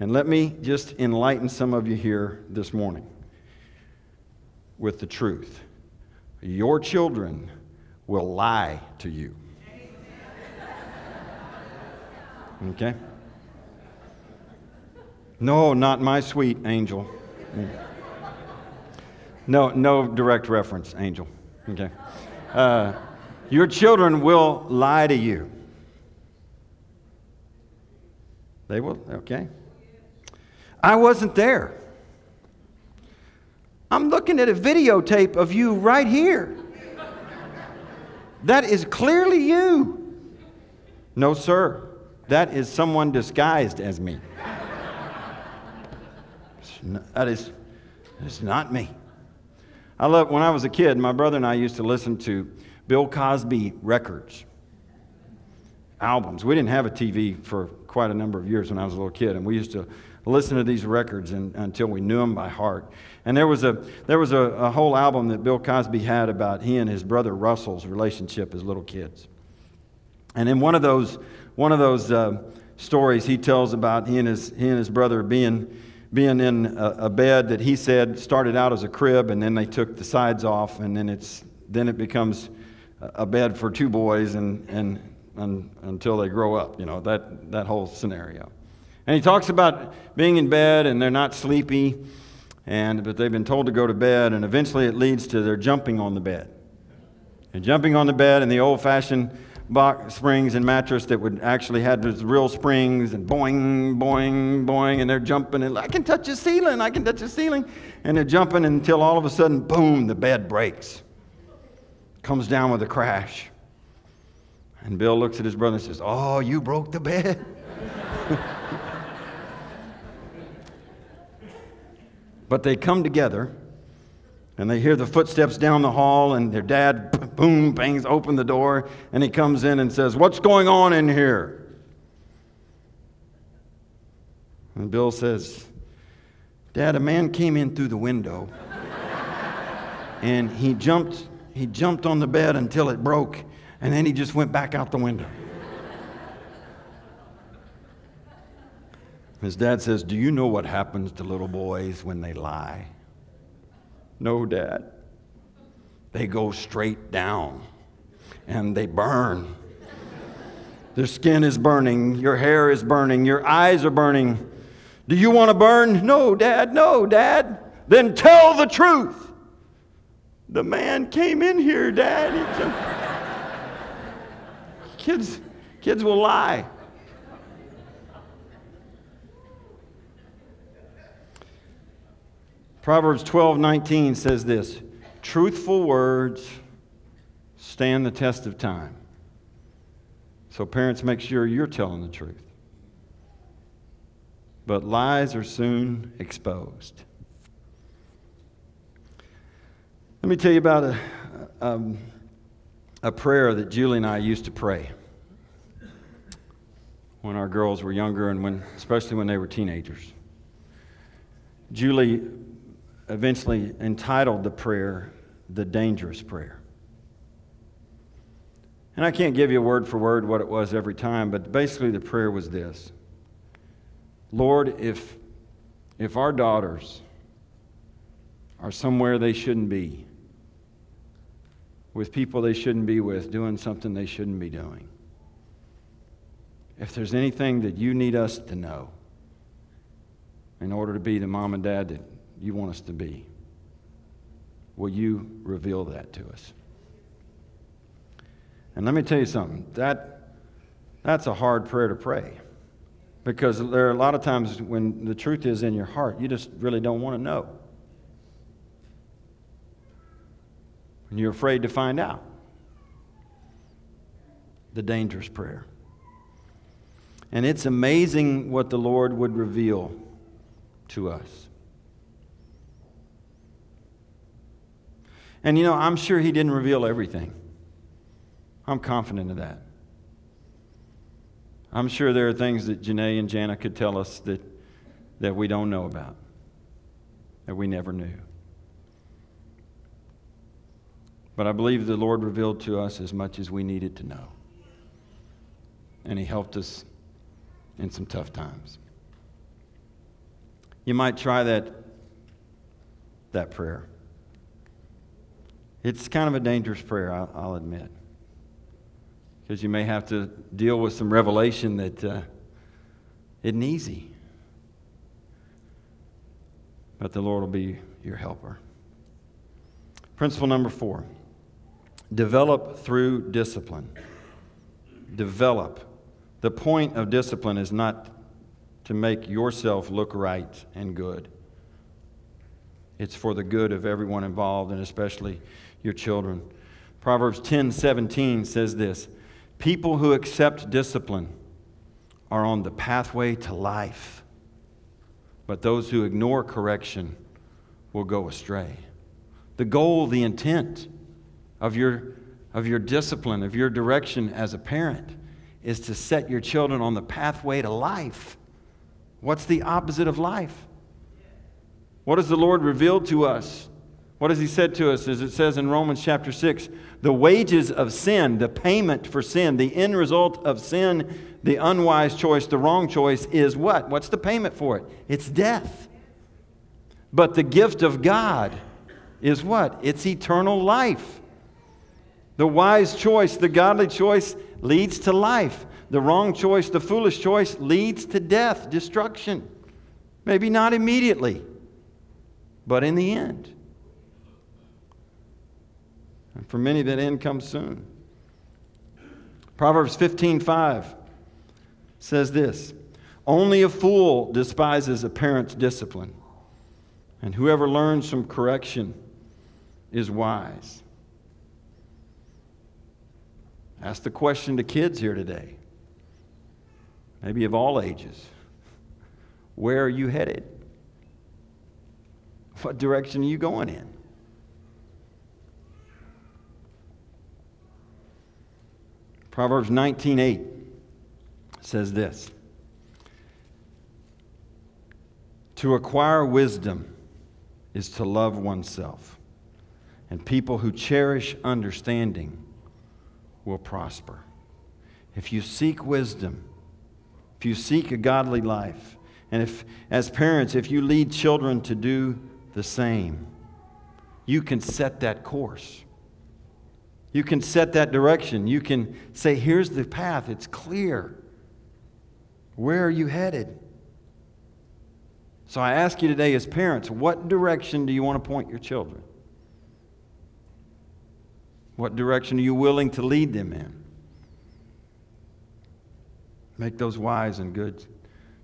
And 0.00 0.12
let 0.12 0.26
me 0.26 0.56
just 0.60 0.98
enlighten 0.98 1.48
some 1.48 1.72
of 1.72 1.86
you 1.86 1.94
here 1.94 2.42
this 2.48 2.74
morning 2.74 3.06
with 4.78 4.98
the 4.98 5.06
truth. 5.06 5.60
Your 6.40 6.80
children 6.80 7.50
will 8.06 8.34
lie 8.34 8.80
to 8.98 9.08
you. 9.08 9.36
Okay? 12.70 12.94
No, 15.38 15.74
not 15.74 16.00
my 16.00 16.20
sweet 16.20 16.58
angel. 16.64 17.08
No, 19.46 19.68
no 19.70 20.08
direct 20.08 20.48
reference, 20.48 20.94
angel. 20.98 21.28
Okay. 21.68 21.90
Uh, 22.52 22.94
your 23.50 23.66
children 23.66 24.22
will 24.22 24.66
lie 24.68 25.06
to 25.06 25.14
you. 25.14 25.50
They 28.68 28.80
will, 28.80 28.98
okay. 29.10 29.48
I 30.84 30.96
wasn't 30.96 31.34
there. 31.34 31.72
I'm 33.90 34.10
looking 34.10 34.38
at 34.38 34.50
a 34.50 34.54
videotape 34.54 35.34
of 35.34 35.50
you 35.50 35.72
right 35.72 36.06
here. 36.06 36.54
That 38.42 38.64
is 38.64 38.84
clearly 38.84 39.48
you. 39.48 40.14
No, 41.16 41.32
sir. 41.32 41.88
That 42.28 42.52
is 42.52 42.70
someone 42.70 43.12
disguised 43.12 43.80
as 43.80 43.98
me. 43.98 44.20
That 47.14 47.28
is, 47.28 47.50
that 48.20 48.26
is 48.26 48.42
not 48.42 48.70
me. 48.70 48.90
I 49.98 50.06
love, 50.06 50.28
when 50.28 50.42
I 50.42 50.50
was 50.50 50.64
a 50.64 50.68
kid, 50.68 50.98
my 50.98 51.12
brother 51.12 51.38
and 51.38 51.46
I 51.46 51.54
used 51.54 51.76
to 51.76 51.82
listen 51.82 52.18
to 52.18 52.50
Bill 52.88 53.08
Cosby 53.08 53.72
records, 53.80 54.44
albums. 55.98 56.44
We 56.44 56.54
didn't 56.54 56.68
have 56.68 56.84
a 56.84 56.90
TV 56.90 57.42
for 57.42 57.68
quite 57.86 58.10
a 58.10 58.14
number 58.14 58.38
of 58.38 58.46
years 58.46 58.68
when 58.68 58.78
I 58.78 58.84
was 58.84 58.92
a 58.92 58.96
little 58.98 59.10
kid, 59.10 59.34
and 59.34 59.46
we 59.46 59.54
used 59.54 59.72
to 59.72 59.88
listen 60.26 60.56
to 60.56 60.64
these 60.64 60.84
records 60.84 61.32
and, 61.32 61.54
until 61.54 61.86
we 61.86 62.00
knew 62.00 62.18
them 62.18 62.34
by 62.34 62.48
heart. 62.48 62.90
And 63.24 63.36
there 63.36 63.46
was, 63.46 63.64
a, 63.64 63.84
there 64.06 64.18
was 64.18 64.32
a, 64.32 64.38
a 64.38 64.70
whole 64.70 64.96
album 64.96 65.28
that 65.28 65.42
Bill 65.42 65.58
Cosby 65.58 66.00
had 66.00 66.28
about 66.28 66.62
he 66.62 66.78
and 66.78 66.88
his 66.88 67.02
brother 67.02 67.34
Russell's 67.34 67.86
relationship 67.86 68.54
as 68.54 68.62
little 68.62 68.82
kids. 68.82 69.28
And 70.34 70.48
in 70.48 70.60
one 70.60 70.74
of 70.74 70.82
those, 70.82 71.18
one 71.54 71.72
of 71.72 71.78
those 71.78 72.10
uh, 72.10 72.42
stories, 72.76 73.26
he 73.26 73.38
tells 73.38 73.72
about 73.72 74.08
he 74.08 74.18
and 74.18 74.28
his, 74.28 74.52
he 74.56 74.68
and 74.68 74.78
his 74.78 74.90
brother 74.90 75.22
being, 75.22 75.80
being 76.12 76.40
in 76.40 76.76
a, 76.76 76.90
a, 76.98 77.10
bed 77.10 77.48
that 77.48 77.60
he 77.60 77.76
said 77.76 78.18
started 78.18 78.56
out 78.56 78.72
as 78.72 78.82
a 78.82 78.88
crib, 78.88 79.30
and 79.30 79.42
then 79.42 79.54
they 79.54 79.66
took 79.66 79.96
the 79.96 80.04
sides 80.04 80.44
off, 80.44 80.80
and 80.80 80.96
then, 80.96 81.08
it's, 81.08 81.44
then 81.68 81.88
it 81.88 81.96
becomes 81.96 82.50
a 83.00 83.26
bed 83.26 83.56
for 83.56 83.70
two 83.70 83.88
boys 83.88 84.34
and, 84.34 84.68
and, 84.68 85.14
and 85.36 85.70
until 85.82 86.16
they 86.16 86.28
grow 86.28 86.54
up, 86.54 86.80
you 86.80 86.86
know, 86.86 87.00
that, 87.00 87.50
that 87.52 87.66
whole 87.66 87.86
scenario. 87.86 88.50
And 89.06 89.14
he 89.14 89.20
talks 89.20 89.48
about 89.48 89.94
being 90.16 90.36
in 90.36 90.48
bed 90.48 90.86
and 90.86 91.00
they're 91.00 91.10
not 91.10 91.34
sleepy, 91.34 91.96
and, 92.66 93.04
but 93.04 93.16
they've 93.16 93.32
been 93.32 93.44
told 93.44 93.66
to 93.66 93.72
go 93.72 93.86
to 93.86 93.94
bed, 93.94 94.32
and 94.32 94.44
eventually 94.44 94.86
it 94.86 94.94
leads 94.94 95.26
to 95.28 95.42
their 95.42 95.56
jumping 95.56 96.00
on 96.00 96.14
the 96.14 96.20
bed. 96.20 96.48
And 97.52 97.62
jumping 97.62 97.94
on 97.94 98.06
the 98.06 98.12
bed 98.12 98.42
in 98.42 98.48
the 98.48 98.60
old 98.60 98.80
fashioned 98.80 99.30
box 99.68 100.14
springs 100.14 100.54
and 100.54 100.64
mattress 100.64 101.06
that 101.06 101.18
would 101.20 101.40
actually 101.40 101.82
had 101.82 102.02
those 102.02 102.22
real 102.22 102.48
springs 102.48 103.14
and 103.14 103.26
boing, 103.28 103.98
boing, 103.98 104.66
boing, 104.66 105.00
and 105.00 105.08
they're 105.08 105.20
jumping 105.20 105.62
and 105.62 105.78
I 105.78 105.86
can 105.86 106.04
touch 106.04 106.26
the 106.26 106.36
ceiling, 106.36 106.80
I 106.80 106.90
can 106.90 107.04
touch 107.04 107.20
the 107.20 107.28
ceiling. 107.28 107.64
And 108.02 108.16
they're 108.16 108.24
jumping 108.24 108.64
until 108.64 109.02
all 109.02 109.16
of 109.18 109.24
a 109.24 109.30
sudden, 109.30 109.60
boom, 109.60 110.06
the 110.06 110.14
bed 110.14 110.48
breaks. 110.48 111.02
comes 112.22 112.48
down 112.48 112.70
with 112.70 112.82
a 112.82 112.86
crash. 112.86 113.50
And 114.82 114.98
Bill 114.98 115.18
looks 115.18 115.38
at 115.38 115.44
his 115.44 115.56
brother 115.56 115.76
and 115.76 115.84
says, 115.84 116.00
Oh, 116.02 116.40
you 116.40 116.60
broke 116.60 116.92
the 116.92 117.00
bed? 117.00 117.44
but 122.48 122.62
they 122.62 122.76
come 122.76 123.02
together 123.02 123.54
and 124.56 124.70
they 124.70 124.78
hear 124.80 124.94
the 124.94 125.06
footsteps 125.06 125.58
down 125.58 125.82
the 125.82 125.90
hall, 125.90 126.34
and 126.34 126.52
their 126.52 126.62
dad, 126.62 127.34
boom, 127.34 127.72
bangs 127.72 128.06
open 128.06 128.36
the 128.36 128.44
door, 128.44 128.88
and 129.12 129.22
he 129.22 129.28
comes 129.28 129.64
in 129.64 129.80
and 129.80 129.92
says, 129.92 130.14
What's 130.14 130.38
going 130.38 130.68
on 130.68 130.92
in 130.92 131.08
here? 131.08 131.60
And 134.76 134.90
Bill 134.90 135.10
says, 135.10 135.66
Dad, 136.72 136.94
a 136.94 137.00
man 137.00 137.32
came 137.32 137.56
in 137.56 137.74
through 137.74 137.88
the 137.88 137.96
window, 137.96 138.48
and 140.22 140.50
he 140.50 140.74
jumped, 140.74 141.28
he 141.52 141.66
jumped 141.66 142.06
on 142.06 142.20
the 142.20 142.28
bed 142.28 142.54
until 142.54 142.90
it 142.90 143.02
broke, 143.02 143.42
and 143.80 143.92
then 143.92 144.06
he 144.06 144.12
just 144.12 144.36
went 144.36 144.52
back 144.52 144.76
out 144.76 144.92
the 144.92 144.98
window. 144.98 145.26
His 149.44 149.56
dad 149.56 149.82
says, 149.82 150.02
Do 150.02 150.16
you 150.16 150.30
know 150.30 150.46
what 150.46 150.64
happens 150.64 151.12
to 151.12 151.24
little 151.24 151.48
boys 151.48 152.02
when 152.02 152.20
they 152.20 152.32
lie? 152.32 152.86
No, 154.18 154.46
Dad. 154.46 154.92
They 156.12 156.26
go 156.26 156.50
straight 156.50 157.10
down 157.10 157.62
and 158.46 158.76
they 158.76 158.86
burn. 158.86 159.54
Their 160.94 161.06
skin 161.06 161.42
is 161.42 161.58
burning, 161.58 162.14
your 162.14 162.36
hair 162.36 162.70
is 162.70 162.84
burning, 162.84 163.24
your 163.24 163.44
eyes 163.44 163.84
are 163.84 163.90
burning. 163.90 164.50
Do 165.08 165.16
you 165.16 165.30
want 165.30 165.50
to 165.50 165.54
burn? 165.54 166.06
No, 166.06 166.34
Dad, 166.34 166.72
no, 166.72 167.04
Dad. 167.04 167.58
Then 167.88 168.14
tell 168.14 168.54
the 168.54 168.66
truth. 168.66 169.32
The 170.48 170.62
man 170.62 171.10
came 171.10 171.42
in 171.42 171.58
here, 171.58 171.90
Dad. 171.90 172.32
kids, 174.96 175.40
kids 175.80 176.04
will 176.04 176.18
lie. 176.18 176.64
Proverbs 182.84 183.22
12 183.22 183.58
19 183.58 184.14
says 184.14 184.44
this 184.44 184.82
Truthful 185.22 185.84
words 185.84 186.46
stand 187.56 188.04
the 188.04 188.10
test 188.10 188.44
of 188.44 188.58
time. 188.58 188.94
So, 190.50 190.66
parents, 190.66 191.02
make 191.02 191.18
sure 191.18 191.46
you're 191.46 191.66
telling 191.66 192.02
the 192.02 192.12
truth. 192.12 192.42
But 194.66 194.84
lies 194.84 195.34
are 195.34 195.42
soon 195.42 196.12
exposed. 196.18 197.04
Let 200.22 200.28
me 200.28 200.36
tell 200.36 200.52
you 200.52 200.58
about 200.58 200.84
a, 200.84 200.98
um, 201.62 201.96
a 203.02 203.10
prayer 203.10 203.54
that 203.54 203.70
Julie 203.70 203.96
and 203.96 204.06
I 204.06 204.18
used 204.18 204.44
to 204.44 204.50
pray 204.50 204.90
when 207.22 207.34
our 207.34 207.48
girls 207.48 207.82
were 207.82 207.92
younger 207.92 208.28
and 208.28 208.42
when, 208.42 208.62
especially 208.76 209.16
when 209.16 209.26
they 209.26 209.38
were 209.38 209.46
teenagers. 209.46 210.12
Julie 211.72 212.20
eventually 213.08 213.74
entitled 213.80 214.44
the 214.44 214.50
prayer 214.50 215.12
the 215.48 215.64
dangerous 215.64 216.22
prayer. 216.22 216.60
And 218.96 219.04
I 219.04 219.10
can't 219.10 219.34
give 219.34 219.50
you 219.50 219.60
word 219.60 219.88
for 219.88 219.98
word 219.98 220.26
what 220.26 220.40
it 220.40 220.48
was 220.48 220.72
every 220.72 220.94
time, 220.94 221.30
but 221.30 221.50
basically 221.50 221.90
the 221.90 222.00
prayer 222.00 222.30
was 222.30 222.50
this 222.50 222.92
Lord, 224.32 224.80
if, 224.80 225.16
if 225.98 226.16
our 226.16 226.32
daughters 226.32 227.02
are 228.60 228.72
somewhere 228.72 229.18
they 229.18 229.32
shouldn't 229.32 229.68
be, 229.68 230.06
with 231.92 232.12
people 232.12 232.42
they 232.42 232.54
shouldn't 232.54 232.86
be 232.86 233.00
with, 233.00 233.30
doing 233.30 233.56
something 233.56 233.94
they 233.94 234.06
shouldn't 234.06 234.40
be 234.40 234.50
doing, 234.50 234.88
if 236.78 236.94
there's 236.94 237.14
anything 237.14 237.60
that 237.62 237.76
you 237.76 237.94
need 237.94 238.16
us 238.16 238.38
to 238.38 238.56
know 238.56 238.90
in 240.60 240.72
order 240.72 240.94
to 240.94 241.00
be 241.00 241.18
the 241.18 241.26
mom 241.26 241.54
and 241.54 241.62
dad 241.62 241.88
that 241.88 242.00
you 242.40 242.54
want 242.54 242.70
us 242.70 242.80
to 242.82 242.92
be. 242.92 243.26
Will 244.76 244.88
you 244.88 245.40
reveal 245.42 245.84
that 245.86 246.12
to 246.14 246.28
us? 246.28 246.52
And 248.76 248.84
let 248.84 248.94
me 248.94 249.02
tell 249.02 249.18
you 249.18 249.26
something 249.26 249.66
that, 249.74 250.34
that's 251.02 251.26
a 251.26 251.34
hard 251.34 251.68
prayer 251.68 251.88
to 251.88 251.94
pray 251.94 252.38
because 253.24 253.58
there 253.58 253.86
are 253.86 253.90
a 253.90 253.96
lot 253.96 254.14
of 254.14 254.22
times 254.22 254.60
when 254.60 255.04
the 255.04 255.14
truth 255.14 255.46
is 255.46 255.62
in 255.62 255.74
your 255.74 255.86
heart, 255.86 256.20
you 256.20 256.28
just 256.28 256.50
really 256.58 256.80
don't 256.80 257.00
want 257.00 257.16
to 257.16 257.22
know. 257.22 257.48
And 261.10 261.18
you're 261.18 261.30
afraid 261.30 261.62
to 261.62 261.68
find 261.68 261.98
out. 261.98 262.22
The 264.74 264.82
dangerous 264.82 265.28
prayer. 265.28 265.66
And 267.30 267.46
it's 267.46 267.64
amazing 267.64 268.50
what 268.50 268.70
the 268.70 268.78
Lord 268.78 269.16
would 269.16 269.36
reveal 269.36 269.94
to 270.88 271.10
us. 271.10 271.48
And 275.44 275.58
you 275.58 275.62
know, 275.62 275.74
I'm 275.74 275.96
sure 275.96 276.18
he 276.18 276.32
didn't 276.32 276.52
reveal 276.52 276.86
everything. 276.86 277.34
I'm 278.66 278.80
confident 278.80 279.30
of 279.30 279.36
that. 279.36 279.58
I'm 281.70 281.88
sure 281.88 282.14
there 282.14 282.28
are 282.28 282.32
things 282.32 282.66
that 282.66 282.80
Janae 282.80 283.18
and 283.18 283.28
Jana 283.28 283.56
could 283.56 283.76
tell 283.76 283.98
us 283.98 284.20
that, 284.20 284.40
that 285.20 285.36
we 285.36 285.46
don't 285.46 285.68
know 285.68 285.84
about, 285.84 286.16
that 287.44 287.54
we 287.54 287.66
never 287.66 287.92
knew. 287.92 288.14
But 291.36 291.46
I 291.46 291.52
believe 291.52 291.86
the 291.86 291.96
Lord 291.96 292.22
revealed 292.22 292.60
to 292.60 292.80
us 292.80 293.00
as 293.00 293.12
much 293.12 293.38
as 293.38 293.50
we 293.50 293.64
needed 293.64 293.96
to 293.96 294.06
know. 294.06 294.28
And 296.04 296.18
He 296.18 296.24
helped 296.24 296.56
us 296.56 296.84
in 297.78 297.90
some 297.90 298.06
tough 298.06 298.32
times. 298.32 298.78
You 300.84 300.94
might 300.94 301.16
try 301.16 301.42
that, 301.42 301.70
that 303.32 303.50
prayer. 303.50 303.88
It's 305.84 306.08
kind 306.08 306.28
of 306.28 306.34
a 306.34 306.40
dangerous 306.40 306.80
prayer, 306.80 307.12
I'll, 307.12 307.54
admit. 307.56 307.90
Because 309.42 309.62
you 309.62 309.68
may 309.68 309.84
have 309.84 310.06
to 310.06 310.30
deal 310.56 310.80
with 310.80 310.94
some 310.94 311.12
revelation 311.12 311.76
that 311.76 312.02
uh, 312.02 312.22
isn't 313.42 313.62
easy. 313.62 314.10
But 316.98 317.12
the 317.12 317.20
Lord 317.20 317.42
will 317.42 317.48
be 317.48 317.78
your 318.02 318.16
helper. 318.16 318.58
Principle 320.16 320.46
number 320.46 320.70
four 320.70 321.04
develop 322.14 322.78
through 322.78 323.30
discipline. 323.30 323.90
Develop. 325.14 325.80
The 326.40 326.50
point 326.50 326.96
of 326.96 327.10
discipline 327.10 327.58
is 327.58 327.72
not 327.72 328.08
to 328.84 328.94
make 328.94 329.28
yourself 329.28 329.90
look 329.90 330.14
right 330.14 330.64
and 330.74 330.94
good. 330.94 331.28
It's 332.98 333.14
for 333.14 333.34
the 333.34 333.42
good 333.42 333.72
of 333.72 333.84
everyone 333.84 334.24
involved, 334.24 334.70
and 334.70 334.80
especially 334.80 335.40
your 335.84 335.92
children. 335.92 336.42
Proverbs 337.00 337.38
10 337.38 337.70
17 337.70 338.44
says 338.44 338.74
this 338.74 339.06
People 339.58 339.98
who 339.98 340.12
accept 340.12 340.70
discipline 340.70 341.28
are 342.30 342.44
on 342.44 342.64
the 342.64 342.70
pathway 342.72 343.36
to 343.36 343.54
life, 343.54 344.24
but 345.46 345.62
those 345.62 345.90
who 345.90 346.02
ignore 346.02 346.42
correction 346.42 347.14
will 347.92 348.04
go 348.04 348.28
astray. 348.28 348.78
The 349.56 349.64
goal, 349.64 350.08
the 350.08 350.24
intent 350.24 350.88
of 351.60 351.76
your, 351.76 352.14
of 352.52 352.66
your 352.66 352.80
discipline, 352.80 353.44
of 353.44 353.54
your 353.54 353.70
direction 353.70 354.30
as 354.30 354.52
a 354.52 354.58
parent, 354.58 355.16
is 355.62 355.78
to 355.80 355.94
set 355.94 356.28
your 356.28 356.40
children 356.40 356.80
on 356.80 356.94
the 356.94 357.02
pathway 357.02 357.62
to 357.62 357.70
life. 357.70 358.36
What's 359.20 359.44
the 359.44 359.62
opposite 359.62 360.08
of 360.08 360.18
life? 360.18 360.66
What 362.04 362.18
has 362.18 362.28
the 362.28 362.36
Lord 362.36 362.62
revealed 362.62 363.06
to 363.06 363.24
us? 363.24 363.68
What 364.24 364.30
has 364.30 364.40
he 364.40 364.46
said 364.46 364.74
to 364.76 364.90
us? 364.90 365.06
As 365.06 365.20
it 365.20 365.32
says 365.32 365.58
in 365.58 365.68
Romans 365.68 366.02
chapter 366.02 366.32
6, 366.32 366.70
the 367.02 367.12
wages 367.12 367.70
of 367.70 367.92
sin, 367.92 368.38
the 368.38 368.48
payment 368.48 369.06
for 369.06 369.20
sin, 369.20 369.58
the 369.58 369.76
end 369.76 369.98
result 369.98 370.42
of 370.46 370.60
sin, 370.60 371.36
the 371.42 371.56
unwise 371.56 372.14
choice, 372.14 372.46
the 372.46 372.56
wrong 372.56 372.88
choice 372.88 373.26
is 373.26 373.54
what? 373.54 373.90
What's 373.90 374.08
the 374.08 374.16
payment 374.16 374.54
for 374.54 374.78
it? 374.78 374.84
It's 375.08 375.28
death. 375.28 375.88
But 377.12 377.34
the 377.34 377.42
gift 377.42 377.82
of 377.82 378.00
God 378.00 378.58
is 379.20 379.44
what? 379.44 379.78
It's 379.82 380.06
eternal 380.06 380.58
life. 380.58 381.20
The 382.38 382.46
wise 382.46 382.96
choice, 382.96 383.36
the 383.36 383.50
godly 383.50 383.88
choice 383.88 384.36
leads 384.62 385.00
to 385.00 385.12
life. 385.12 385.66
The 385.90 386.00
wrong 386.00 386.32
choice, 386.32 386.70
the 386.70 386.80
foolish 386.80 387.20
choice 387.20 387.58
leads 387.60 388.06
to 388.06 388.20
death, 388.20 388.70
destruction. 388.70 389.46
Maybe 390.24 390.48
not 390.48 390.72
immediately, 390.72 391.44
but 392.66 392.84
in 392.84 392.94
the 392.94 393.12
end. 393.12 393.50
And 396.34 396.43
for 396.54 396.58
many, 396.58 396.82
that 396.82 397.00
end 397.00 397.20
comes 397.20 397.48
soon. 397.48 397.84
Proverbs 399.56 399.96
15:5 399.96 400.94
says 401.98 402.30
this: 402.30 402.72
"Only 403.26 403.62
a 403.62 403.68
fool 403.68 404.30
despises 404.30 405.02
a 405.02 405.10
parent's 405.10 405.56
discipline, 405.56 406.14
and 407.20 407.34
whoever 407.34 407.68
learns 407.68 408.08
from 408.08 408.28
correction 408.28 408.94
is 409.90 410.12
wise." 410.12 410.84
Ask 413.82 414.04
the 414.04 414.10
question 414.12 414.56
to 414.56 414.62
kids 414.62 415.00
here 415.00 415.16
today, 415.16 415.56
maybe 417.20 417.44
of 417.44 417.52
all 417.52 417.80
ages 417.80 418.28
Where 419.56 419.82
are 419.86 419.88
you 419.88 420.06
headed? 420.06 420.44
What 422.62 422.78
direction 422.78 423.22
are 423.22 423.26
you 423.26 423.38
going 423.38 423.70
in? 423.70 424.03
Proverbs 429.34 429.68
19:8 429.68 430.46
says 431.60 431.92
this. 431.92 432.30
To 435.56 435.74
acquire 435.74 436.24
wisdom 436.24 436.94
is 437.74 437.88
to 437.90 438.04
love 438.04 438.38
oneself, 438.38 439.18
and 440.08 440.24
people 440.24 440.58
who 440.58 440.70
cherish 440.70 441.34
understanding 441.42 442.44
will 443.44 443.58
prosper. 443.58 444.20
If 445.16 445.32
you 445.32 445.40
seek 445.40 445.84
wisdom, 445.84 446.44
if 447.36 447.44
you 447.44 447.56
seek 447.56 447.90
a 447.90 447.96
godly 447.96 448.40
life, 448.40 448.96
and 449.32 449.42
if, 449.42 449.64
as 449.90 450.10
parents, 450.10 450.54
if 450.54 450.70
you 450.70 450.80
lead 450.80 451.10
children 451.10 451.60
to 451.62 451.74
do 451.74 452.20
the 452.52 452.62
same, 452.62 453.26
you 454.26 454.42
can 454.42 454.60
set 454.60 455.00
that 455.00 455.24
course. 455.24 455.83
You 457.14 457.22
can 457.22 457.40
set 457.40 457.72
that 457.74 457.92
direction. 457.92 458.48
You 458.48 458.60
can 458.60 458.96
say, 459.14 459.36
here's 459.36 459.70
the 459.70 459.84
path, 459.84 460.28
it's 460.28 460.48
clear. 460.48 461.14
Where 462.56 462.84
are 462.84 462.90
you 462.90 463.06
headed? 463.06 463.56
So 465.46 465.60
I 465.60 465.74
ask 465.74 466.02
you 466.02 466.08
today, 466.08 466.34
as 466.34 466.44
parents, 466.44 466.90
what 466.90 467.28
direction 467.28 467.86
do 467.86 467.92
you 467.92 468.02
want 468.02 468.22
to 468.22 468.28
point 468.28 468.50
your 468.50 468.58
children? 468.58 469.00
What 471.76 471.94
direction 471.94 472.38
are 472.38 472.42
you 472.42 472.54
willing 472.54 472.90
to 472.90 473.02
lead 473.02 473.32
them 473.32 473.52
in? 473.52 473.84
Make 476.58 476.78
those 476.78 476.98
wise 476.98 477.38
and 477.38 477.54
good 477.54 477.84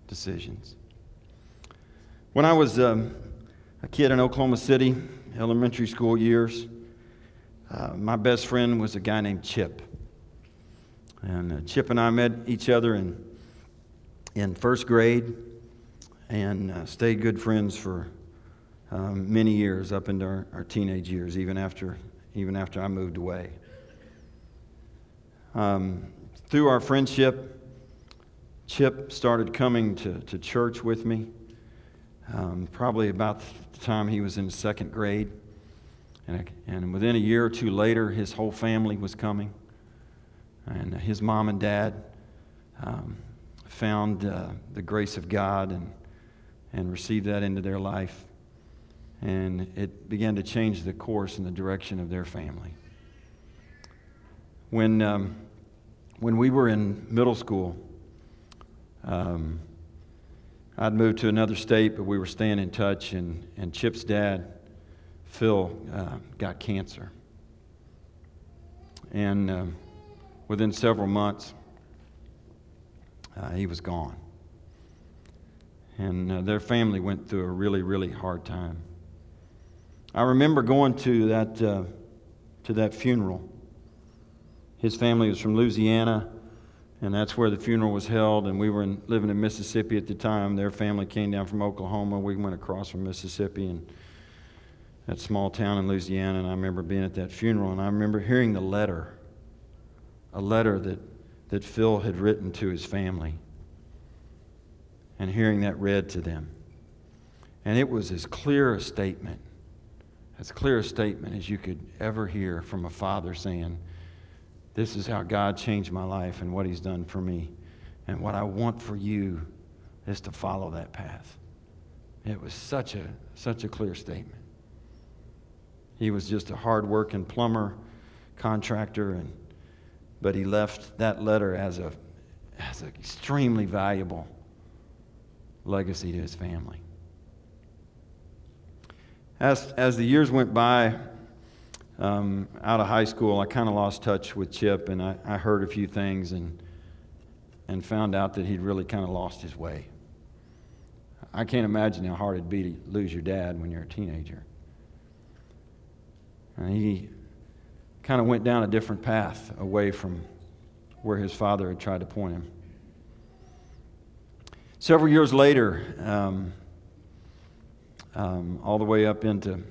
decisions. 0.07 0.77
When 2.35 2.45
I 2.45 2.53
was 2.53 2.79
um, 2.79 3.17
a 3.83 3.89
kid 3.89 4.13
in 4.13 4.21
Oklahoma 4.21 4.59
City, 4.59 4.95
elementary 5.37 5.89
school 5.89 6.17
years, 6.17 6.69
uh, 7.71 7.93
my 7.97 8.17
best 8.17 8.47
friend 8.47 8.81
was 8.81 8.97
a 8.97 9.01
guy 9.01 9.21
named 9.21 9.45
Chip. 9.45 9.81
And 11.23 11.53
uh, 11.53 11.61
Chip 11.67 11.91
and 11.91 12.01
I 12.01 12.11
met 12.11 12.33
each 12.47 12.69
other 12.69 12.95
in, 12.95 13.25
in 14.35 14.55
first 14.55 14.87
grade 14.87 15.35
and 16.29 16.73
uh, 16.73 16.85
stayed 16.87 17.21
good 17.21 17.41
friends 17.41 17.77
for 17.77 18.09
um, 18.91 19.33
many 19.33 19.53
years 19.53 19.93
up 19.93 20.09
into 20.09 20.25
our, 20.25 20.47
our, 20.53 20.65
teenage 20.65 21.09
years, 21.09 21.39
even 21.39 21.57
after, 21.57 21.97
even 22.35 22.57
after 22.57 22.83
I 22.83 22.89
moved 22.89 23.17
away. 23.17 23.51
Um, 25.55 26.13
through 26.49 26.69
our 26.69 26.81
friendship, 26.81 27.57
Chip 28.67 29.13
started 29.13 29.53
coming 29.53 29.95
to, 29.97 30.19
to 30.21 30.39
church 30.39 30.83
with 30.83 31.05
me, 31.05 31.29
um, 32.33 32.69
probably 32.73 33.11
about 33.11 33.43
the 33.73 33.79
time 33.81 34.09
he 34.09 34.21
was 34.21 34.39
in 34.39 34.51
second 34.51 34.93
grade. 34.93 35.31
And, 36.31 36.51
and 36.66 36.93
within 36.93 37.16
a 37.16 37.19
year 37.19 37.45
or 37.45 37.51
two 37.51 37.71
later, 37.71 38.11
his 38.11 38.33
whole 38.33 38.53
family 38.53 38.97
was 38.97 39.14
coming. 39.14 39.53
And 40.66 40.95
his 40.95 41.21
mom 41.21 41.49
and 41.49 41.59
dad 41.59 42.05
um, 42.83 43.16
found 43.66 44.25
uh, 44.25 44.51
the 44.73 44.83
grace 44.83 45.16
of 45.16 45.29
God 45.29 45.73
and, 45.73 45.93
and 46.73 46.93
received 46.93 47.27
that 47.27 47.43
into 47.43 47.61
their 47.61 47.79
life. 47.79 48.25
And 49.21 49.73
it 49.77 50.09
began 50.09 50.37
to 50.37 50.43
change 50.43 50.85
the 50.85 50.93
course 50.93 51.38
and 51.38 51.47
the 51.47 51.51
direction 51.51 51.99
of 51.99 52.09
their 52.09 52.25
family. 52.25 52.75
When, 54.71 55.03
um, 55.03 55.37
when 56.21 56.37
we 56.37 56.51
were 56.51 56.69
in 56.69 57.07
middle 57.11 57.35
school, 57.35 57.77
um, 59.03 59.61
I'd 60.79 60.95
moved 60.95 61.19
to 61.19 61.29
another 61.29 61.57
state, 61.57 61.97
but 61.97 62.05
we 62.05 62.19
were 62.19 62.27
staying 62.27 62.61
in 62.61 62.71
touch, 62.71 63.12
and, 63.12 63.47
and 63.57 63.75
Chip's 63.75 64.05
dad 64.05 64.60
Phil 65.31 65.77
uh, 65.95 66.16
got 66.38 66.59
cancer. 66.59 67.11
And 69.12 69.51
uh, 69.51 69.64
within 70.49 70.73
several 70.73 71.07
months, 71.07 71.55
uh, 73.37 73.51
he 73.51 73.66
was 73.66 73.81
gone. 73.81 74.16
And 75.99 76.31
uh, 76.31 76.40
their 76.43 76.61
family 76.61 77.01
went 77.01 77.29
through 77.29 77.45
a 77.45 77.51
really, 77.51 77.83
really 77.83 78.11
hard 78.11 78.45
time. 78.45 78.83
I 80.14 80.23
remember 80.23 80.62
going 80.62 80.95
to 80.99 81.29
that, 81.29 81.62
uh, 81.62 81.85
to 82.64 82.73
that 82.75 82.93
funeral. 82.93 83.49
His 84.79 84.97
family 84.97 85.29
was 85.29 85.38
from 85.38 85.55
Louisiana, 85.55 86.29
and 87.01 87.14
that's 87.14 87.37
where 87.37 87.51
the 87.51 87.57
funeral 87.57 87.93
was 87.93 88.09
held. 88.09 88.47
And 88.47 88.59
we 88.59 88.69
were 88.69 88.83
in, 88.83 89.01
living 89.07 89.31
in 89.31 89.40
Mississippi 89.40 89.97
at 89.97 90.07
the 90.07 90.14
time. 90.14 90.57
Their 90.57 90.71
family 90.71 91.07
came 91.07 91.31
down 91.31 91.47
from 91.47 91.62
Oklahoma. 91.62 92.19
We 92.19 92.37
went 92.37 92.55
across 92.55 92.88
from 92.88 93.05
Mississippi 93.05 93.66
and 93.66 93.90
that 95.07 95.19
small 95.19 95.51
town 95.51 95.79
in 95.79 95.89
Louisiana, 95.89 96.39
and 96.39 96.47
I 96.47 96.51
remember 96.51 96.83
being 96.83 97.05
at 97.05 97.15
that 97.15 97.33
funeral, 97.33 97.73
and 97.73 97.81
I 97.81 97.87
remember 97.87 98.21
hearing 98.21 98.53
the 98.53 98.61
letter, 98.61 99.19
a 100.33 100.41
letter 100.41 100.79
that, 100.79 100.99
that 101.49 101.65
Phil 101.65 102.01
had 102.01 102.19
written 102.19 102.53
to 102.53 102.69
his 102.69 102.85
family, 102.85 103.35
and 105.19 105.31
hearing 105.31 105.61
that 105.61 105.79
read 105.79 106.09
to 106.11 106.21
them. 106.21 106.51
And 107.65 107.79
it 107.79 107.89
was 107.89 108.11
as 108.11 108.27
clear 108.27 108.75
a 108.75 108.81
statement, 108.81 109.41
as 110.39 110.51
clear 110.51 110.79
a 110.79 110.85
statement 110.85 111.37
as 111.37 111.49
you 111.49 111.59
could 111.59 111.81
ever 111.99 112.27
hear 112.27 112.63
from 112.63 112.87
a 112.87 112.91
father 112.91 113.35
saying, 113.35 113.79
This 114.75 114.97
is 114.97 115.07
how 115.07 115.23
God 115.23 115.57
changed 115.59 115.93
my 115.93 116.05
life 116.05 116.41
and 116.41 116.53
what 116.53 116.65
He's 116.65 116.81
done 116.81 117.05
for 117.05 117.21
me. 117.21 117.51
And 118.07 118.21
what 118.21 118.35
I 118.35 118.43
want 118.43 118.81
for 118.81 118.97
you 118.97 119.47
is 120.07 120.21
to 120.23 120.33
follow 120.33 120.71
that 120.71 120.93
path. 120.93 121.37
It 122.25 122.41
was 122.41 122.55
such 122.55 122.95
a, 122.95 123.07
such 123.35 123.65
a 123.65 123.69
clear 123.69 123.95
statement. 123.95 124.39
He 126.01 126.11
was 126.11 126.27
just 126.27 126.51
a 126.51 126.57
hard-working 126.57 127.27
plumber, 127.27 127.75
contractor, 128.37 129.11
and 129.11 129.31
but 130.23 130.35
he 130.35 130.45
left 130.45 130.97
that 130.99 131.23
letter 131.23 131.55
as 131.55 131.79
a 131.79 131.93
as 132.59 132.81
an 132.81 132.89
extremely 132.89 133.67
valuable 133.67 134.27
legacy 135.67 136.11
to 136.11 136.19
his 136.19 136.35
family. 136.35 136.81
As 139.39 139.73
as 139.77 139.99
the 139.99 140.05
years 140.05 140.31
went 140.31 140.55
by, 140.55 140.97
um, 141.99 142.49
out 142.63 142.81
of 142.81 142.87
high 142.87 143.05
school, 143.05 143.39
I 143.39 143.45
kind 143.45 143.69
of 143.69 143.75
lost 143.75 144.03
touch 144.03 144.35
with 144.35 144.51
Chip, 144.51 144.89
and 144.89 145.03
I, 145.03 145.17
I 145.27 145.37
heard 145.37 145.63
a 145.63 145.67
few 145.67 145.87
things 145.87 146.33
and 146.33 146.63
and 147.69 147.85
found 147.85 148.15
out 148.15 148.33
that 148.35 148.47
he'd 148.47 148.61
really 148.61 148.85
kind 148.85 149.05
of 149.05 149.11
lost 149.11 149.43
his 149.43 149.55
way. 149.55 149.87
I 151.35 151.45
can't 151.45 151.67
imagine 151.67 152.07
how 152.07 152.15
hard 152.15 152.39
it'd 152.39 152.49
be 152.49 152.63
to 152.63 152.77
lose 152.87 153.13
your 153.13 153.23
dad 153.23 153.61
when 153.61 153.71
you're 153.71 153.83
a 153.83 153.87
teenager. 153.87 154.45
And 156.57 156.71
he 156.71 157.09
kind 158.03 158.21
of 158.21 158.27
went 158.27 158.45
down 158.45 158.63
a 158.63 158.67
different 158.67 159.03
path 159.03 159.53
away 159.59 159.91
from 159.91 160.23
where 161.03 161.19
his 161.19 161.33
father 161.33 161.69
had 161.69 161.81
tried 161.81 162.01
to 162.01 162.07
point 162.07 162.35
him. 162.35 162.51
Several 164.79 165.11
years 165.11 165.33
later, 165.33 165.95
um, 166.01 166.53
um, 168.15 168.61
all 168.65 168.79
the 168.79 168.85
way 168.85 169.07
up 169.07 169.25
into, 169.25 169.63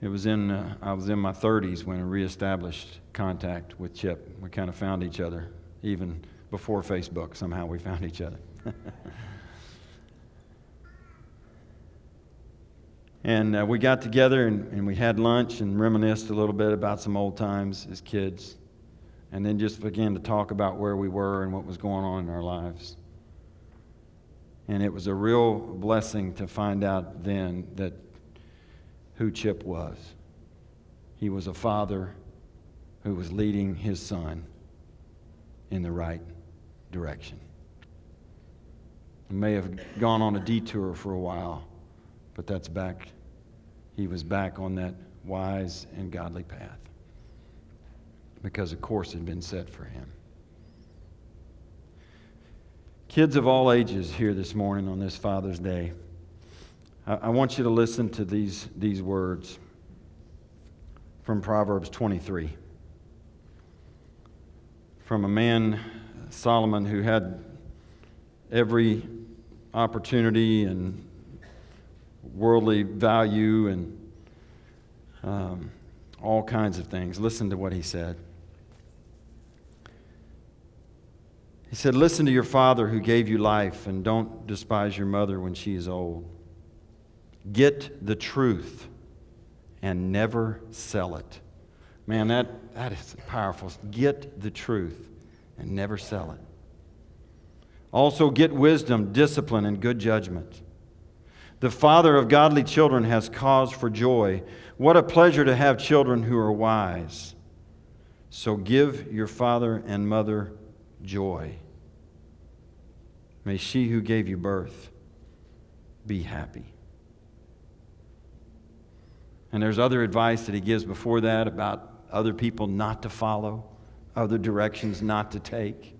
it 0.00 0.08
was 0.08 0.26
in, 0.26 0.50
uh, 0.50 0.76
I 0.82 0.92
was 0.92 1.08
in 1.08 1.18
my 1.18 1.32
30s 1.32 1.84
when 1.84 1.98
I 1.98 2.02
reestablished 2.02 2.98
contact 3.12 3.78
with 3.80 3.94
Chip. 3.94 4.36
We 4.40 4.48
kind 4.50 4.68
of 4.68 4.76
found 4.76 5.02
each 5.02 5.20
other, 5.20 5.48
even 5.82 6.22
before 6.50 6.82
Facebook, 6.82 7.36
somehow 7.36 7.66
we 7.66 7.78
found 7.78 8.04
each 8.04 8.20
other. 8.20 8.38
And 13.24 13.54
uh, 13.54 13.64
we 13.64 13.78
got 13.78 14.02
together 14.02 14.48
and, 14.48 14.72
and 14.72 14.86
we 14.86 14.96
had 14.96 15.20
lunch 15.20 15.60
and 15.60 15.78
reminisced 15.78 16.30
a 16.30 16.34
little 16.34 16.54
bit 16.54 16.72
about 16.72 17.00
some 17.00 17.16
old 17.16 17.36
times 17.36 17.86
as 17.90 18.00
kids. 18.00 18.56
And 19.30 19.46
then 19.46 19.58
just 19.58 19.80
began 19.80 20.14
to 20.14 20.20
talk 20.20 20.50
about 20.50 20.76
where 20.76 20.96
we 20.96 21.08
were 21.08 21.42
and 21.42 21.52
what 21.52 21.64
was 21.64 21.76
going 21.76 22.04
on 22.04 22.24
in 22.24 22.30
our 22.30 22.42
lives. 22.42 22.96
And 24.68 24.82
it 24.82 24.92
was 24.92 25.06
a 25.06 25.14
real 25.14 25.54
blessing 25.54 26.34
to 26.34 26.46
find 26.46 26.82
out 26.84 27.22
then 27.22 27.68
that 27.76 27.94
who 29.14 29.30
Chip 29.30 29.62
was. 29.62 29.96
He 31.16 31.28
was 31.28 31.46
a 31.46 31.54
father 31.54 32.14
who 33.04 33.14
was 33.14 33.32
leading 33.32 33.76
his 33.76 34.00
son 34.00 34.44
in 35.70 35.82
the 35.82 35.92
right 35.92 36.20
direction. 36.90 37.38
He 39.28 39.34
may 39.34 39.52
have 39.52 39.98
gone 39.98 40.20
on 40.20 40.36
a 40.36 40.40
detour 40.40 40.94
for 40.94 41.12
a 41.12 41.18
while 41.18 41.66
but 42.34 42.46
that's 42.46 42.68
back, 42.68 43.08
he 43.96 44.06
was 44.06 44.22
back 44.22 44.58
on 44.58 44.74
that 44.76 44.94
wise 45.24 45.86
and 45.96 46.10
godly 46.10 46.42
path 46.42 46.78
because 48.42 48.72
a 48.72 48.76
course 48.76 49.12
had 49.12 49.24
been 49.24 49.42
set 49.42 49.70
for 49.70 49.84
him. 49.84 50.10
Kids 53.08 53.36
of 53.36 53.46
all 53.46 53.70
ages 53.70 54.10
here 54.12 54.34
this 54.34 54.54
morning 54.54 54.88
on 54.88 54.98
this 54.98 55.16
Father's 55.16 55.58
Day, 55.58 55.92
I, 57.06 57.28
want 57.28 57.58
you 57.58 57.64
to 57.64 57.70
listen 57.70 58.08
to 58.10 58.24
these, 58.24 58.68
these 58.76 59.02
words 59.02 59.58
from 61.22 61.40
Proverbs 61.42 61.88
23. 61.88 62.50
from 65.04 65.24
a 65.24 65.28
man, 65.28 65.78
Solomon, 66.30 66.86
who 66.86 67.02
had 67.02 67.44
every 68.50 69.02
opportunity 69.74 70.64
and 70.64 71.04
worldly 72.22 72.82
value 72.82 73.68
and 73.68 74.12
um, 75.22 75.70
all 76.22 76.42
kinds 76.42 76.78
of 76.78 76.86
things. 76.86 77.18
Listen 77.18 77.50
to 77.50 77.56
what 77.56 77.72
he 77.72 77.82
said. 77.82 78.16
He 81.68 81.76
said, 81.76 81.94
Listen 81.94 82.26
to 82.26 82.32
your 82.32 82.42
father 82.42 82.88
who 82.88 83.00
gave 83.00 83.28
you 83.28 83.38
life, 83.38 83.86
and 83.86 84.04
don't 84.04 84.46
despise 84.46 84.96
your 84.96 85.06
mother 85.06 85.40
when 85.40 85.54
she 85.54 85.74
is 85.74 85.88
old. 85.88 86.28
Get 87.50 88.04
the 88.04 88.14
truth 88.14 88.88
and 89.80 90.12
never 90.12 90.60
sell 90.70 91.16
it. 91.16 91.40
Man, 92.06 92.28
that, 92.28 92.74
that 92.74 92.92
is 92.92 93.16
powerful. 93.26 93.72
Get 93.90 94.40
the 94.40 94.50
truth 94.50 95.08
and 95.58 95.72
never 95.72 95.96
sell 95.96 96.32
it. 96.32 96.40
Also, 97.90 98.30
get 98.30 98.52
wisdom, 98.52 99.12
discipline, 99.12 99.64
and 99.66 99.80
good 99.80 99.98
judgment. 99.98 100.62
The 101.62 101.70
father 101.70 102.16
of 102.16 102.26
godly 102.26 102.64
children 102.64 103.04
has 103.04 103.28
cause 103.28 103.70
for 103.70 103.88
joy. 103.88 104.42
What 104.78 104.96
a 104.96 105.02
pleasure 105.02 105.44
to 105.44 105.54
have 105.54 105.78
children 105.78 106.24
who 106.24 106.36
are 106.36 106.50
wise. 106.50 107.36
So 108.30 108.56
give 108.56 109.12
your 109.12 109.28
father 109.28 109.80
and 109.86 110.08
mother 110.08 110.54
joy. 111.04 111.54
May 113.44 113.58
she 113.58 113.86
who 113.90 114.00
gave 114.00 114.26
you 114.26 114.36
birth 114.36 114.90
be 116.04 116.24
happy. 116.24 116.74
And 119.52 119.62
there's 119.62 119.78
other 119.78 120.02
advice 120.02 120.46
that 120.46 120.56
he 120.56 120.60
gives 120.60 120.84
before 120.84 121.20
that 121.20 121.46
about 121.46 121.92
other 122.10 122.34
people 122.34 122.66
not 122.66 123.02
to 123.02 123.08
follow, 123.08 123.70
other 124.16 124.36
directions 124.36 125.00
not 125.00 125.30
to 125.30 125.38
take. 125.38 125.94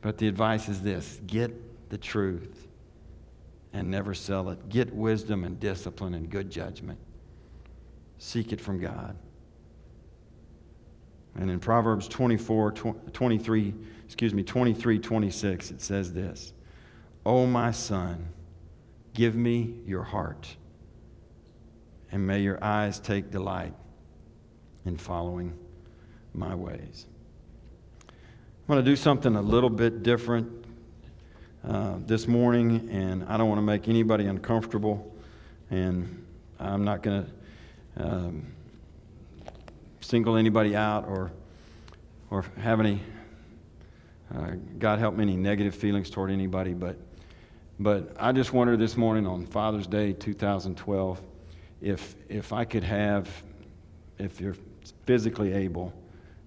But 0.00 0.18
the 0.18 0.28
advice 0.28 0.68
is 0.68 0.82
this 0.82 1.20
get 1.26 1.90
the 1.90 1.98
truth 1.98 2.63
and 3.74 3.90
never 3.90 4.14
sell 4.14 4.48
it. 4.50 4.68
Get 4.70 4.94
wisdom 4.94 5.44
and 5.44 5.58
discipline 5.58 6.14
and 6.14 6.30
good 6.30 6.48
judgment. 6.50 6.98
Seek 8.18 8.52
it 8.52 8.60
from 8.60 8.78
God. 8.78 9.16
And 11.34 11.50
in 11.50 11.58
Proverbs 11.58 12.06
24, 12.06 12.70
23, 12.70 13.74
excuse 14.06 14.32
me, 14.32 14.44
23, 14.44 15.00
26, 15.00 15.72
it 15.72 15.82
says 15.82 16.12
this 16.12 16.52
O 17.26 17.44
my 17.46 17.72
son, 17.72 18.28
give 19.12 19.34
me 19.34 19.80
your 19.84 20.04
heart 20.04 20.56
and 22.12 22.24
may 22.24 22.40
your 22.40 22.62
eyes 22.62 23.00
take 23.00 23.32
delight 23.32 23.74
in 24.86 24.96
following 24.96 25.58
my 26.32 26.54
ways. 26.54 27.06
I'm 28.08 28.74
going 28.74 28.84
to 28.84 28.88
do 28.88 28.94
something 28.94 29.34
a 29.34 29.42
little 29.42 29.68
bit 29.68 30.04
different 30.04 30.63
uh, 31.68 31.94
this 32.06 32.28
morning, 32.28 32.88
and 32.90 33.24
I 33.24 33.36
don't 33.36 33.48
want 33.48 33.58
to 33.58 33.62
make 33.62 33.88
anybody 33.88 34.26
uncomfortable, 34.26 35.14
and 35.70 36.26
I'm 36.60 36.84
not 36.84 37.02
going 37.02 37.24
to 37.96 38.04
um, 38.04 38.52
single 40.00 40.36
anybody 40.36 40.76
out 40.76 41.06
or, 41.08 41.32
or 42.30 42.44
have 42.58 42.80
any, 42.80 43.00
uh, 44.34 44.52
God 44.78 44.98
help 44.98 45.14
me, 45.14 45.22
any 45.22 45.36
negative 45.36 45.74
feelings 45.74 46.10
toward 46.10 46.30
anybody, 46.30 46.74
but, 46.74 46.98
but 47.80 48.14
I 48.18 48.32
just 48.32 48.52
wondered 48.52 48.78
this 48.78 48.96
morning 48.96 49.26
on 49.26 49.46
Father's 49.46 49.86
Day 49.86 50.12
2012 50.12 51.22
if, 51.80 52.14
if 52.28 52.52
I 52.52 52.64
could 52.64 52.84
have, 52.84 53.28
if 54.18 54.40
you're 54.40 54.56
physically 55.06 55.52
able, 55.52 55.92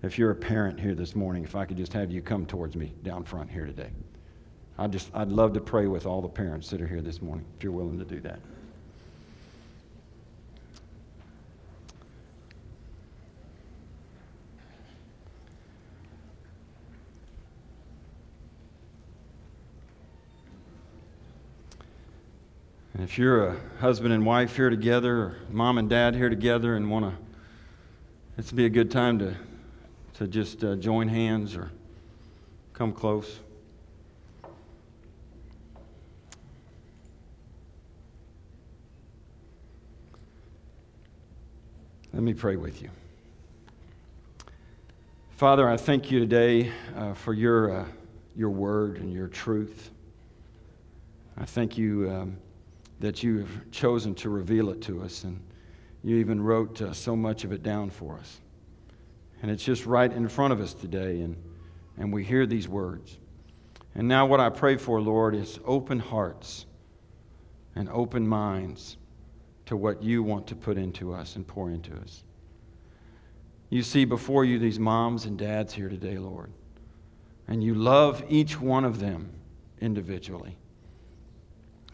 if 0.04 0.20
you're 0.20 0.32
a 0.32 0.36
parent 0.36 0.80
here 0.80 0.94
this 0.94 1.16
morning, 1.16 1.44
if 1.44 1.56
I 1.56 1.66
could 1.66 1.78
just 1.78 1.94
have 1.94 2.12
you 2.12 2.22
come 2.22 2.46
towards 2.46 2.76
me 2.76 2.94
down 3.04 3.24
front 3.24 3.50
here 3.50 3.66
today. 3.66 3.90
I 4.80 4.88
just, 4.88 5.10
I'd 5.14 5.30
love 5.30 5.54
to 5.54 5.60
pray 5.60 5.88
with 5.88 6.06
all 6.06 6.22
the 6.22 6.28
parents 6.28 6.70
that 6.70 6.82
are 6.82 6.88
here 6.88 7.02
this 7.02 7.20
morning, 7.22 7.46
if 7.58 7.64
you're 7.64 7.72
willing 7.72 7.98
to 7.98 8.06
do 8.06 8.20
that. 8.22 8.40
And 22.94 23.04
if 23.04 23.18
you're 23.18 23.48
a 23.48 23.58
husband 23.80 24.14
and 24.14 24.26
wife 24.26 24.56
here 24.56 24.70
together, 24.70 25.18
or 25.18 25.36
mom 25.52 25.78
and 25.78 25.88
dad 25.88 26.16
here 26.16 26.30
together, 26.30 26.76
and 26.76 26.90
want 26.90 27.06
to, 27.06 27.14
this 28.36 28.52
would 28.52 28.58
be 28.58 28.66
a 28.66 28.70
good 28.70 28.92
time 28.92 29.18
to, 29.20 29.36
to 30.16 30.28
just 30.28 30.64
uh, 30.64 30.76
join 30.76 31.08
hands 31.08 31.56
or 31.56 31.72
come 32.74 32.92
close. 32.92 33.40
Let 42.18 42.24
me 42.24 42.34
pray 42.34 42.56
with 42.56 42.82
you. 42.82 42.90
Father, 45.36 45.70
I 45.70 45.78
thank 45.78 46.10
you 46.10 46.20
today 46.20 46.72
uh, 46.96 47.14
for 47.14 47.32
your, 47.32 47.72
uh, 47.72 47.86
your 48.36 48.50
word 48.50 48.98
and 48.98 49.14
your 49.14 49.28
truth. 49.28 49.92
I 51.38 51.46
thank 51.46 51.78
you. 51.78 52.10
Um, 52.10 52.38
that 53.00 53.22
you 53.24 53.40
have 53.40 53.72
chosen 53.72 54.16
to 54.16 54.30
reveal 54.30 54.70
it 54.70 54.82
to 54.84 55.04
us. 55.04 55.24
And 55.26 55.40
you 56.04 56.18
even 56.18 56.42
wrote 56.42 56.82
uh, 56.82 56.94
so 56.94 57.16
much 57.16 57.44
of 57.44 57.52
it 57.52 57.64
down 57.64 57.90
for 57.90 58.18
us. 58.18 58.42
And 59.42 59.52
it's 59.52 59.64
just 59.64 59.86
right 59.86 60.12
in 60.12 60.28
front 60.28 60.54
of 60.54 60.60
us 60.60 60.74
today, 60.74 61.22
and, 61.22 61.38
and 61.98 62.12
we 62.12 62.24
hear 62.24 62.48
these 62.48 62.68
words. 62.68 63.18
And 63.94 64.08
now, 64.08 64.26
what 64.26 64.40
I 64.40 64.50
pray 64.50 64.78
for, 64.78 65.00
Lord, 65.00 65.36
is 65.36 65.60
open 65.66 66.00
hearts 66.00 66.66
and 67.76 67.88
open 67.90 68.28
minds 68.28 68.98
to 69.68 69.78
what 69.78 70.04
you 70.04 70.24
want 70.24 70.48
to 70.48 70.56
put 70.56 70.78
into 70.78 71.14
us 71.14 71.36
and 71.36 71.48
pour 71.48 71.70
into 71.70 71.96
us. 71.96 72.24
You 73.70 73.84
see 73.84 74.06
before 74.06 74.44
you 74.44 74.60
these 74.60 74.80
moms 74.80 75.26
and 75.26 75.38
dads 75.38 75.74
here 75.74 75.90
today, 75.90 76.18
Lord, 76.18 76.52
and 77.48 77.64
you 77.64 77.76
love 77.76 78.24
each 78.30 78.60
one 78.60 78.84
of 78.84 79.00
them 79.00 79.32
individually 79.80 80.58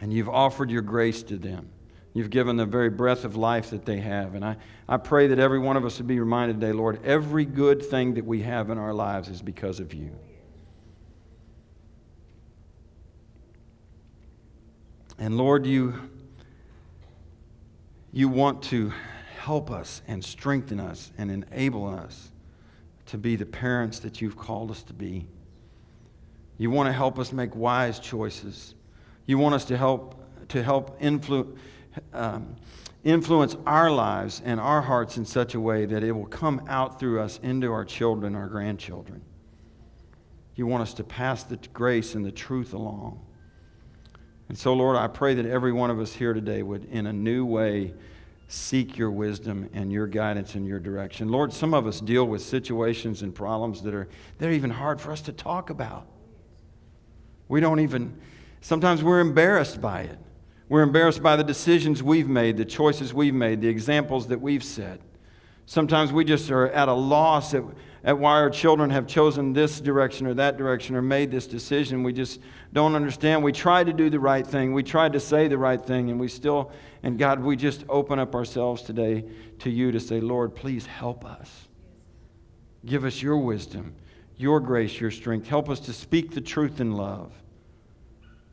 and 0.03 0.11
you've 0.11 0.27
offered 0.27 0.69
your 0.69 0.81
grace 0.81 1.23
to 1.23 1.37
them. 1.37 1.69
You've 2.13 2.29
given 2.29 2.57
the 2.57 2.65
very 2.65 2.89
breath 2.89 3.23
of 3.23 3.37
life 3.37 3.69
that 3.69 3.85
they 3.85 4.01
have. 4.01 4.35
And 4.35 4.43
I, 4.43 4.57
I 4.87 4.97
pray 4.97 5.27
that 5.27 5.39
every 5.39 5.59
one 5.59 5.77
of 5.77 5.85
us 5.85 5.97
would 5.97 6.07
be 6.07 6.19
reminded 6.19 6.59
today, 6.59 6.73
Lord, 6.73 6.99
every 7.05 7.45
good 7.45 7.81
thing 7.81 8.15
that 8.15 8.25
we 8.25 8.41
have 8.41 8.69
in 8.69 8.77
our 8.77 8.93
lives 8.93 9.29
is 9.29 9.41
because 9.41 9.79
of 9.79 9.93
you. 9.93 10.11
And 15.17 15.37
Lord, 15.37 15.65
you, 15.65 15.93
you 18.13 18.29
want 18.29 18.61
to 18.61 18.93
help 19.39 19.71
us 19.71 20.03
and 20.07 20.23
strengthen 20.23 20.79
us 20.79 21.11
and 21.17 21.31
enable 21.31 21.87
us 21.87 22.31
to 23.07 23.17
be 23.17 23.35
the 23.35 23.45
parents 23.45 23.99
that 23.99 24.21
you've 24.21 24.37
called 24.37 24.69
us 24.69 24.83
to 24.83 24.93
be. 24.93 25.27
You 26.57 26.69
want 26.69 26.87
to 26.87 26.93
help 26.93 27.17
us 27.17 27.33
make 27.33 27.55
wise 27.55 27.99
choices. 27.99 28.75
You 29.25 29.39
want 29.39 29.55
us 29.55 29.65
to 29.65 29.77
help 29.77 30.19
to 30.49 30.61
help 30.61 31.01
influ- 31.01 31.57
um, 32.13 32.55
influence 33.03 33.55
our 33.65 33.89
lives 33.89 34.41
and 34.45 34.59
our 34.59 34.81
hearts 34.81 35.17
in 35.17 35.25
such 35.25 35.55
a 35.55 35.59
way 35.59 35.85
that 35.85 36.03
it 36.03 36.11
will 36.11 36.27
come 36.27 36.61
out 36.67 36.99
through 36.99 37.19
us 37.19 37.39
into 37.41 37.71
our 37.71 37.85
children, 37.85 38.35
our 38.35 38.47
grandchildren. 38.47 39.21
You 40.55 40.67
want 40.67 40.83
us 40.83 40.93
to 40.95 41.03
pass 41.03 41.43
the 41.43 41.57
grace 41.73 42.13
and 42.13 42.23
the 42.23 42.31
truth 42.31 42.73
along. 42.73 43.25
And 44.49 44.57
so, 44.57 44.73
Lord, 44.73 44.97
I 44.97 45.07
pray 45.07 45.33
that 45.35 45.45
every 45.45 45.71
one 45.71 45.89
of 45.89 45.99
us 45.99 46.13
here 46.13 46.33
today 46.33 46.63
would, 46.63 46.85
in 46.85 47.07
a 47.07 47.13
new 47.13 47.45
way, 47.45 47.93
seek 48.47 48.97
your 48.97 49.09
wisdom 49.09 49.69
and 49.73 49.91
your 49.91 50.05
guidance 50.05 50.55
and 50.55 50.67
your 50.67 50.79
direction. 50.79 51.29
Lord, 51.29 51.53
some 51.53 51.73
of 51.73 51.87
us 51.87 51.99
deal 51.99 52.25
with 52.25 52.41
situations 52.41 53.21
and 53.21 53.33
problems 53.33 53.81
that 53.83 53.93
are 53.93 54.07
they're 54.37 54.51
even 54.51 54.69
hard 54.69 55.01
for 55.01 55.11
us 55.11 55.21
to 55.21 55.31
talk 55.31 55.69
about. 55.69 56.05
We 57.47 57.59
don't 57.59 57.79
even 57.79 58.19
Sometimes 58.63 59.03
we're 59.03 59.19
embarrassed 59.19 59.81
by 59.81 60.03
it. 60.03 60.17
We're 60.69 60.83
embarrassed 60.83 61.21
by 61.21 61.35
the 61.35 61.43
decisions 61.43 62.01
we've 62.01 62.29
made, 62.29 62.55
the 62.55 62.63
choices 62.63 63.13
we've 63.13 63.33
made, 63.33 63.59
the 63.59 63.67
examples 63.67 64.27
that 64.27 64.39
we've 64.39 64.63
set. 64.63 65.01
Sometimes 65.65 66.13
we 66.13 66.23
just 66.23 66.49
are 66.49 66.69
at 66.69 66.87
a 66.87 66.93
loss 66.93 67.53
at 68.03 68.19
why 68.19 68.31
our 68.31 68.49
children 68.49 68.89
have 68.89 69.07
chosen 69.07 69.53
this 69.53 69.79
direction 69.79 70.27
or 70.27 70.33
that 70.33 70.57
direction 70.57 70.95
or 70.95 71.01
made 71.01 71.31
this 71.31 71.47
decision. 71.47 72.03
We 72.03 72.11
just 72.11 72.39
don't 72.73 72.95
understand. 72.95 73.43
We 73.43 73.53
try 73.53 73.83
to 73.83 73.93
do 73.93 74.09
the 74.09 74.19
right 74.19 74.45
thing. 74.45 74.73
We 74.73 74.83
try 74.83 75.07
to 75.07 75.19
say 75.19 75.47
the 75.47 75.57
right 75.57 75.81
thing, 75.81 76.09
and 76.09 76.19
we 76.19 76.27
still, 76.27 76.71
and 77.01 77.17
God, 77.17 77.39
we 77.39 77.55
just 77.55 77.85
open 77.87 78.19
up 78.19 78.35
ourselves 78.35 78.81
today 78.81 79.23
to 79.59 79.69
you 79.69 79.91
to 79.93 79.99
say, 79.99 80.19
Lord, 80.19 80.53
please 80.53 80.85
help 80.85 81.23
us. 81.23 81.69
Give 82.85 83.05
us 83.05 83.21
your 83.21 83.37
wisdom, 83.37 83.95
your 84.35 84.59
grace, 84.59 84.99
your 84.99 85.11
strength. 85.11 85.47
Help 85.47 85.69
us 85.69 85.79
to 85.81 85.93
speak 85.93 86.31
the 86.31 86.41
truth 86.41 86.81
in 86.81 86.91
love. 86.91 87.31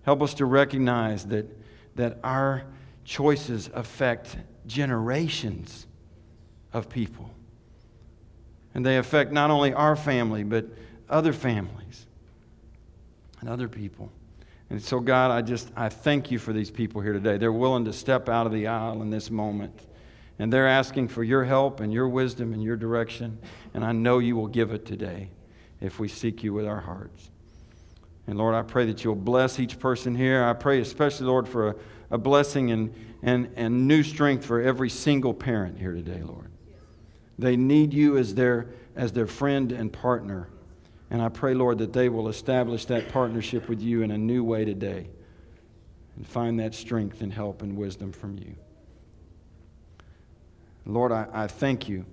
Help 0.03 0.23
us 0.23 0.35
to 0.35 0.45
recognize 0.45 1.27
that, 1.27 1.47
that 1.97 2.19
our 2.23 2.63
choices 3.05 3.69
affect 3.75 4.37
generations 4.67 5.89
of 6.73 6.89
people. 6.89 7.35
And 8.75 8.87
they 8.87 8.99
affect 8.99 9.33
not 9.33 9.51
only 9.51 9.73
our 9.73 9.97
family, 9.97 10.45
but 10.45 10.67
other 11.09 11.33
families 11.33 12.07
and 13.41 13.49
other 13.49 13.69
people. 13.69 14.13
And 14.71 14.81
so, 14.81 15.01
God, 15.01 15.33
I 15.33 15.43
just, 15.43 15.71
I 15.77 15.89
thank 15.89 16.31
you 16.31 16.39
for 16.39 16.53
these 16.53 16.71
people 16.71 17.01
here 17.01 17.13
today. 17.13 17.39
They're 17.39 17.53
willing 17.53 17.85
to 17.87 17.93
step 17.93 18.29
out 18.29 18.47
of 18.47 18.53
the 18.53 18.69
aisle 18.69 19.03
in 19.03 19.11
this 19.11 19.31
moment. 19.31 19.87
And 20.39 20.53
they're 20.53 20.69
asking 20.69 21.09
for 21.09 21.25
your 21.25 21.45
help 21.45 21.81
and 21.81 21.93
your 21.93 22.09
wisdom 22.09 22.53
and 22.53 22.63
your 22.63 22.77
direction. 22.77 23.39
And 23.75 23.85
I 23.85 23.93
know 23.93 24.21
you 24.21 24.37
will 24.37 24.47
give 24.47 24.71
it 24.73 24.87
today 24.87 25.31
if 25.81 25.99
we 25.99 26.09
seek 26.09 26.45
you 26.45 26.55
with 26.55 26.67
our 26.67 26.81
hearts. 26.81 27.31
And 28.27 28.39
Lord, 28.39 28.55
I 28.55 28.63
pray 28.63 28.87
that 28.87 29.03
you'll 29.03 29.17
bless 29.17 29.59
each 29.59 29.79
person 29.81 30.15
here. 30.15 30.45
I 30.45 30.53
pray 30.53 30.81
especially, 30.81 31.27
Lord, 31.27 31.49
for 31.49 31.71
a, 31.71 31.75
a 32.13 32.19
blessing 32.19 32.71
and, 32.71 32.95
and, 33.23 33.51
and 33.57 33.89
new 33.89 34.05
strength 34.05 34.45
for 34.45 34.61
every 34.61 34.89
single 34.89 35.35
parent 35.35 35.79
here 35.79 35.93
today, 35.93 36.23
Lord. 36.23 36.51
They 37.41 37.57
need 37.57 37.95
you 37.95 38.17
as 38.17 38.35
their, 38.35 38.69
as 38.95 39.13
their 39.13 39.27
friend 39.27 39.73
and 39.73 39.93
partner. 39.93 40.49
And 41.11 41.21
I 41.23 41.29
pray, 41.29 41.55
Lord, 41.55 41.79
that 41.79 41.93
they 41.93 42.09
will 42.09 42.29
establish 42.29 42.85
that 42.87 43.09
partnership 43.09 43.69
with 43.69 43.81
you 43.81 44.03
in 44.03 44.11
a 44.11 44.19
new 44.19 44.45
way 44.45 44.65
today 44.65 45.09
and 46.17 46.27
find 46.27 46.61
that 46.61 46.75
strength 46.75 47.23
and 47.23 47.33
help 47.33 47.63
and 47.63 47.77
wisdom 47.77 48.13
from 48.13 48.39
you. 48.39 48.55
Lord, 50.87 51.13
I, 51.13 51.27
I 51.33 51.47
thank 51.47 51.89
you 51.89 52.05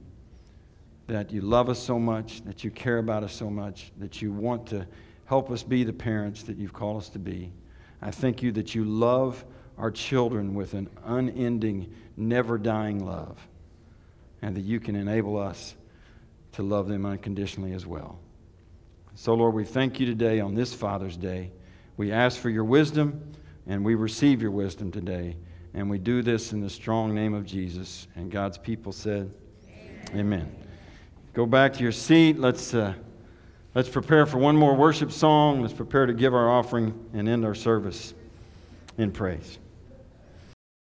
that 1.08 1.32
you 1.32 1.42
love 1.42 1.70
us 1.70 1.80
so 1.80 2.00
much, 2.00 2.44
that 2.46 2.64
you 2.64 2.72
care 2.72 2.98
about 2.98 3.24
us 3.24 3.34
so 3.34 3.50
much, 3.50 3.92
that 3.98 4.22
you 4.22 4.32
want 4.32 4.68
to 4.68 4.88
help 5.26 5.52
us 5.52 5.64
be 5.64 5.84
the 5.84 5.94
parents 5.94 6.44
that 6.44 6.58
you've 6.58 6.74
called 6.74 7.02
us 7.02 7.10
to 7.10 7.20
be. 7.20 7.52
I 8.02 8.12
thank 8.12 8.42
you 8.42 8.52
that 8.54 8.76
you 8.76 8.86
love 8.86 9.44
our 9.78 9.92
children 9.92 10.54
with 10.54 10.74
an 10.74 10.90
unending, 11.06 11.94
never 12.16 12.58
dying 12.58 13.06
love, 13.06 13.48
and 14.42 14.56
that 14.56 14.62
you 14.62 14.80
can 14.80 14.96
enable 14.96 15.38
us 15.38 15.76
to 16.54 16.64
love 16.64 16.88
them 16.88 17.06
unconditionally 17.06 17.74
as 17.74 17.86
well. 17.86 18.20
So, 19.16 19.34
Lord, 19.34 19.56
we 19.56 19.64
thank 19.64 20.00
you 20.00 20.06
today 20.06 20.40
on 20.40 20.54
this 20.54 20.74
Father's 20.74 21.18
Day. 21.18 21.52
We 21.98 22.12
ask 22.12 22.40
for 22.40 22.50
your 22.50 22.64
wisdom, 22.64 23.34
and 23.66 23.84
we 23.84 23.96
receive 23.96 24.42
your 24.42 24.52
wisdom 24.52 24.92
today. 24.92 25.36
And 25.74 25.90
we 25.90 25.98
do 25.98 26.22
this 26.22 26.54
in 26.54 26.62
the 26.62 26.70
strong 26.70 27.14
name 27.14 27.34
of 27.34 27.46
Jesus. 27.46 28.08
And 28.16 28.32
God's 28.32 28.58
people 28.58 28.92
said, 28.92 29.32
Amen. 29.70 30.20
Amen. 30.20 30.56
Go 31.34 31.46
back 31.46 31.74
to 31.74 31.84
your 31.84 31.92
seat. 31.92 32.40
Let's, 32.40 32.74
uh, 32.74 32.94
let's 33.76 33.90
prepare 33.90 34.26
for 34.26 34.38
one 34.38 34.56
more 34.56 34.76
worship 34.76 35.12
song. 35.12 35.62
Let's 35.62 35.74
prepare 35.74 36.06
to 36.06 36.14
give 36.14 36.34
our 36.34 36.50
offering 36.50 37.10
and 37.14 37.28
end 37.28 37.46
our 37.46 37.56
service 37.56 38.14
in 38.98 39.12
praise. 39.12 39.60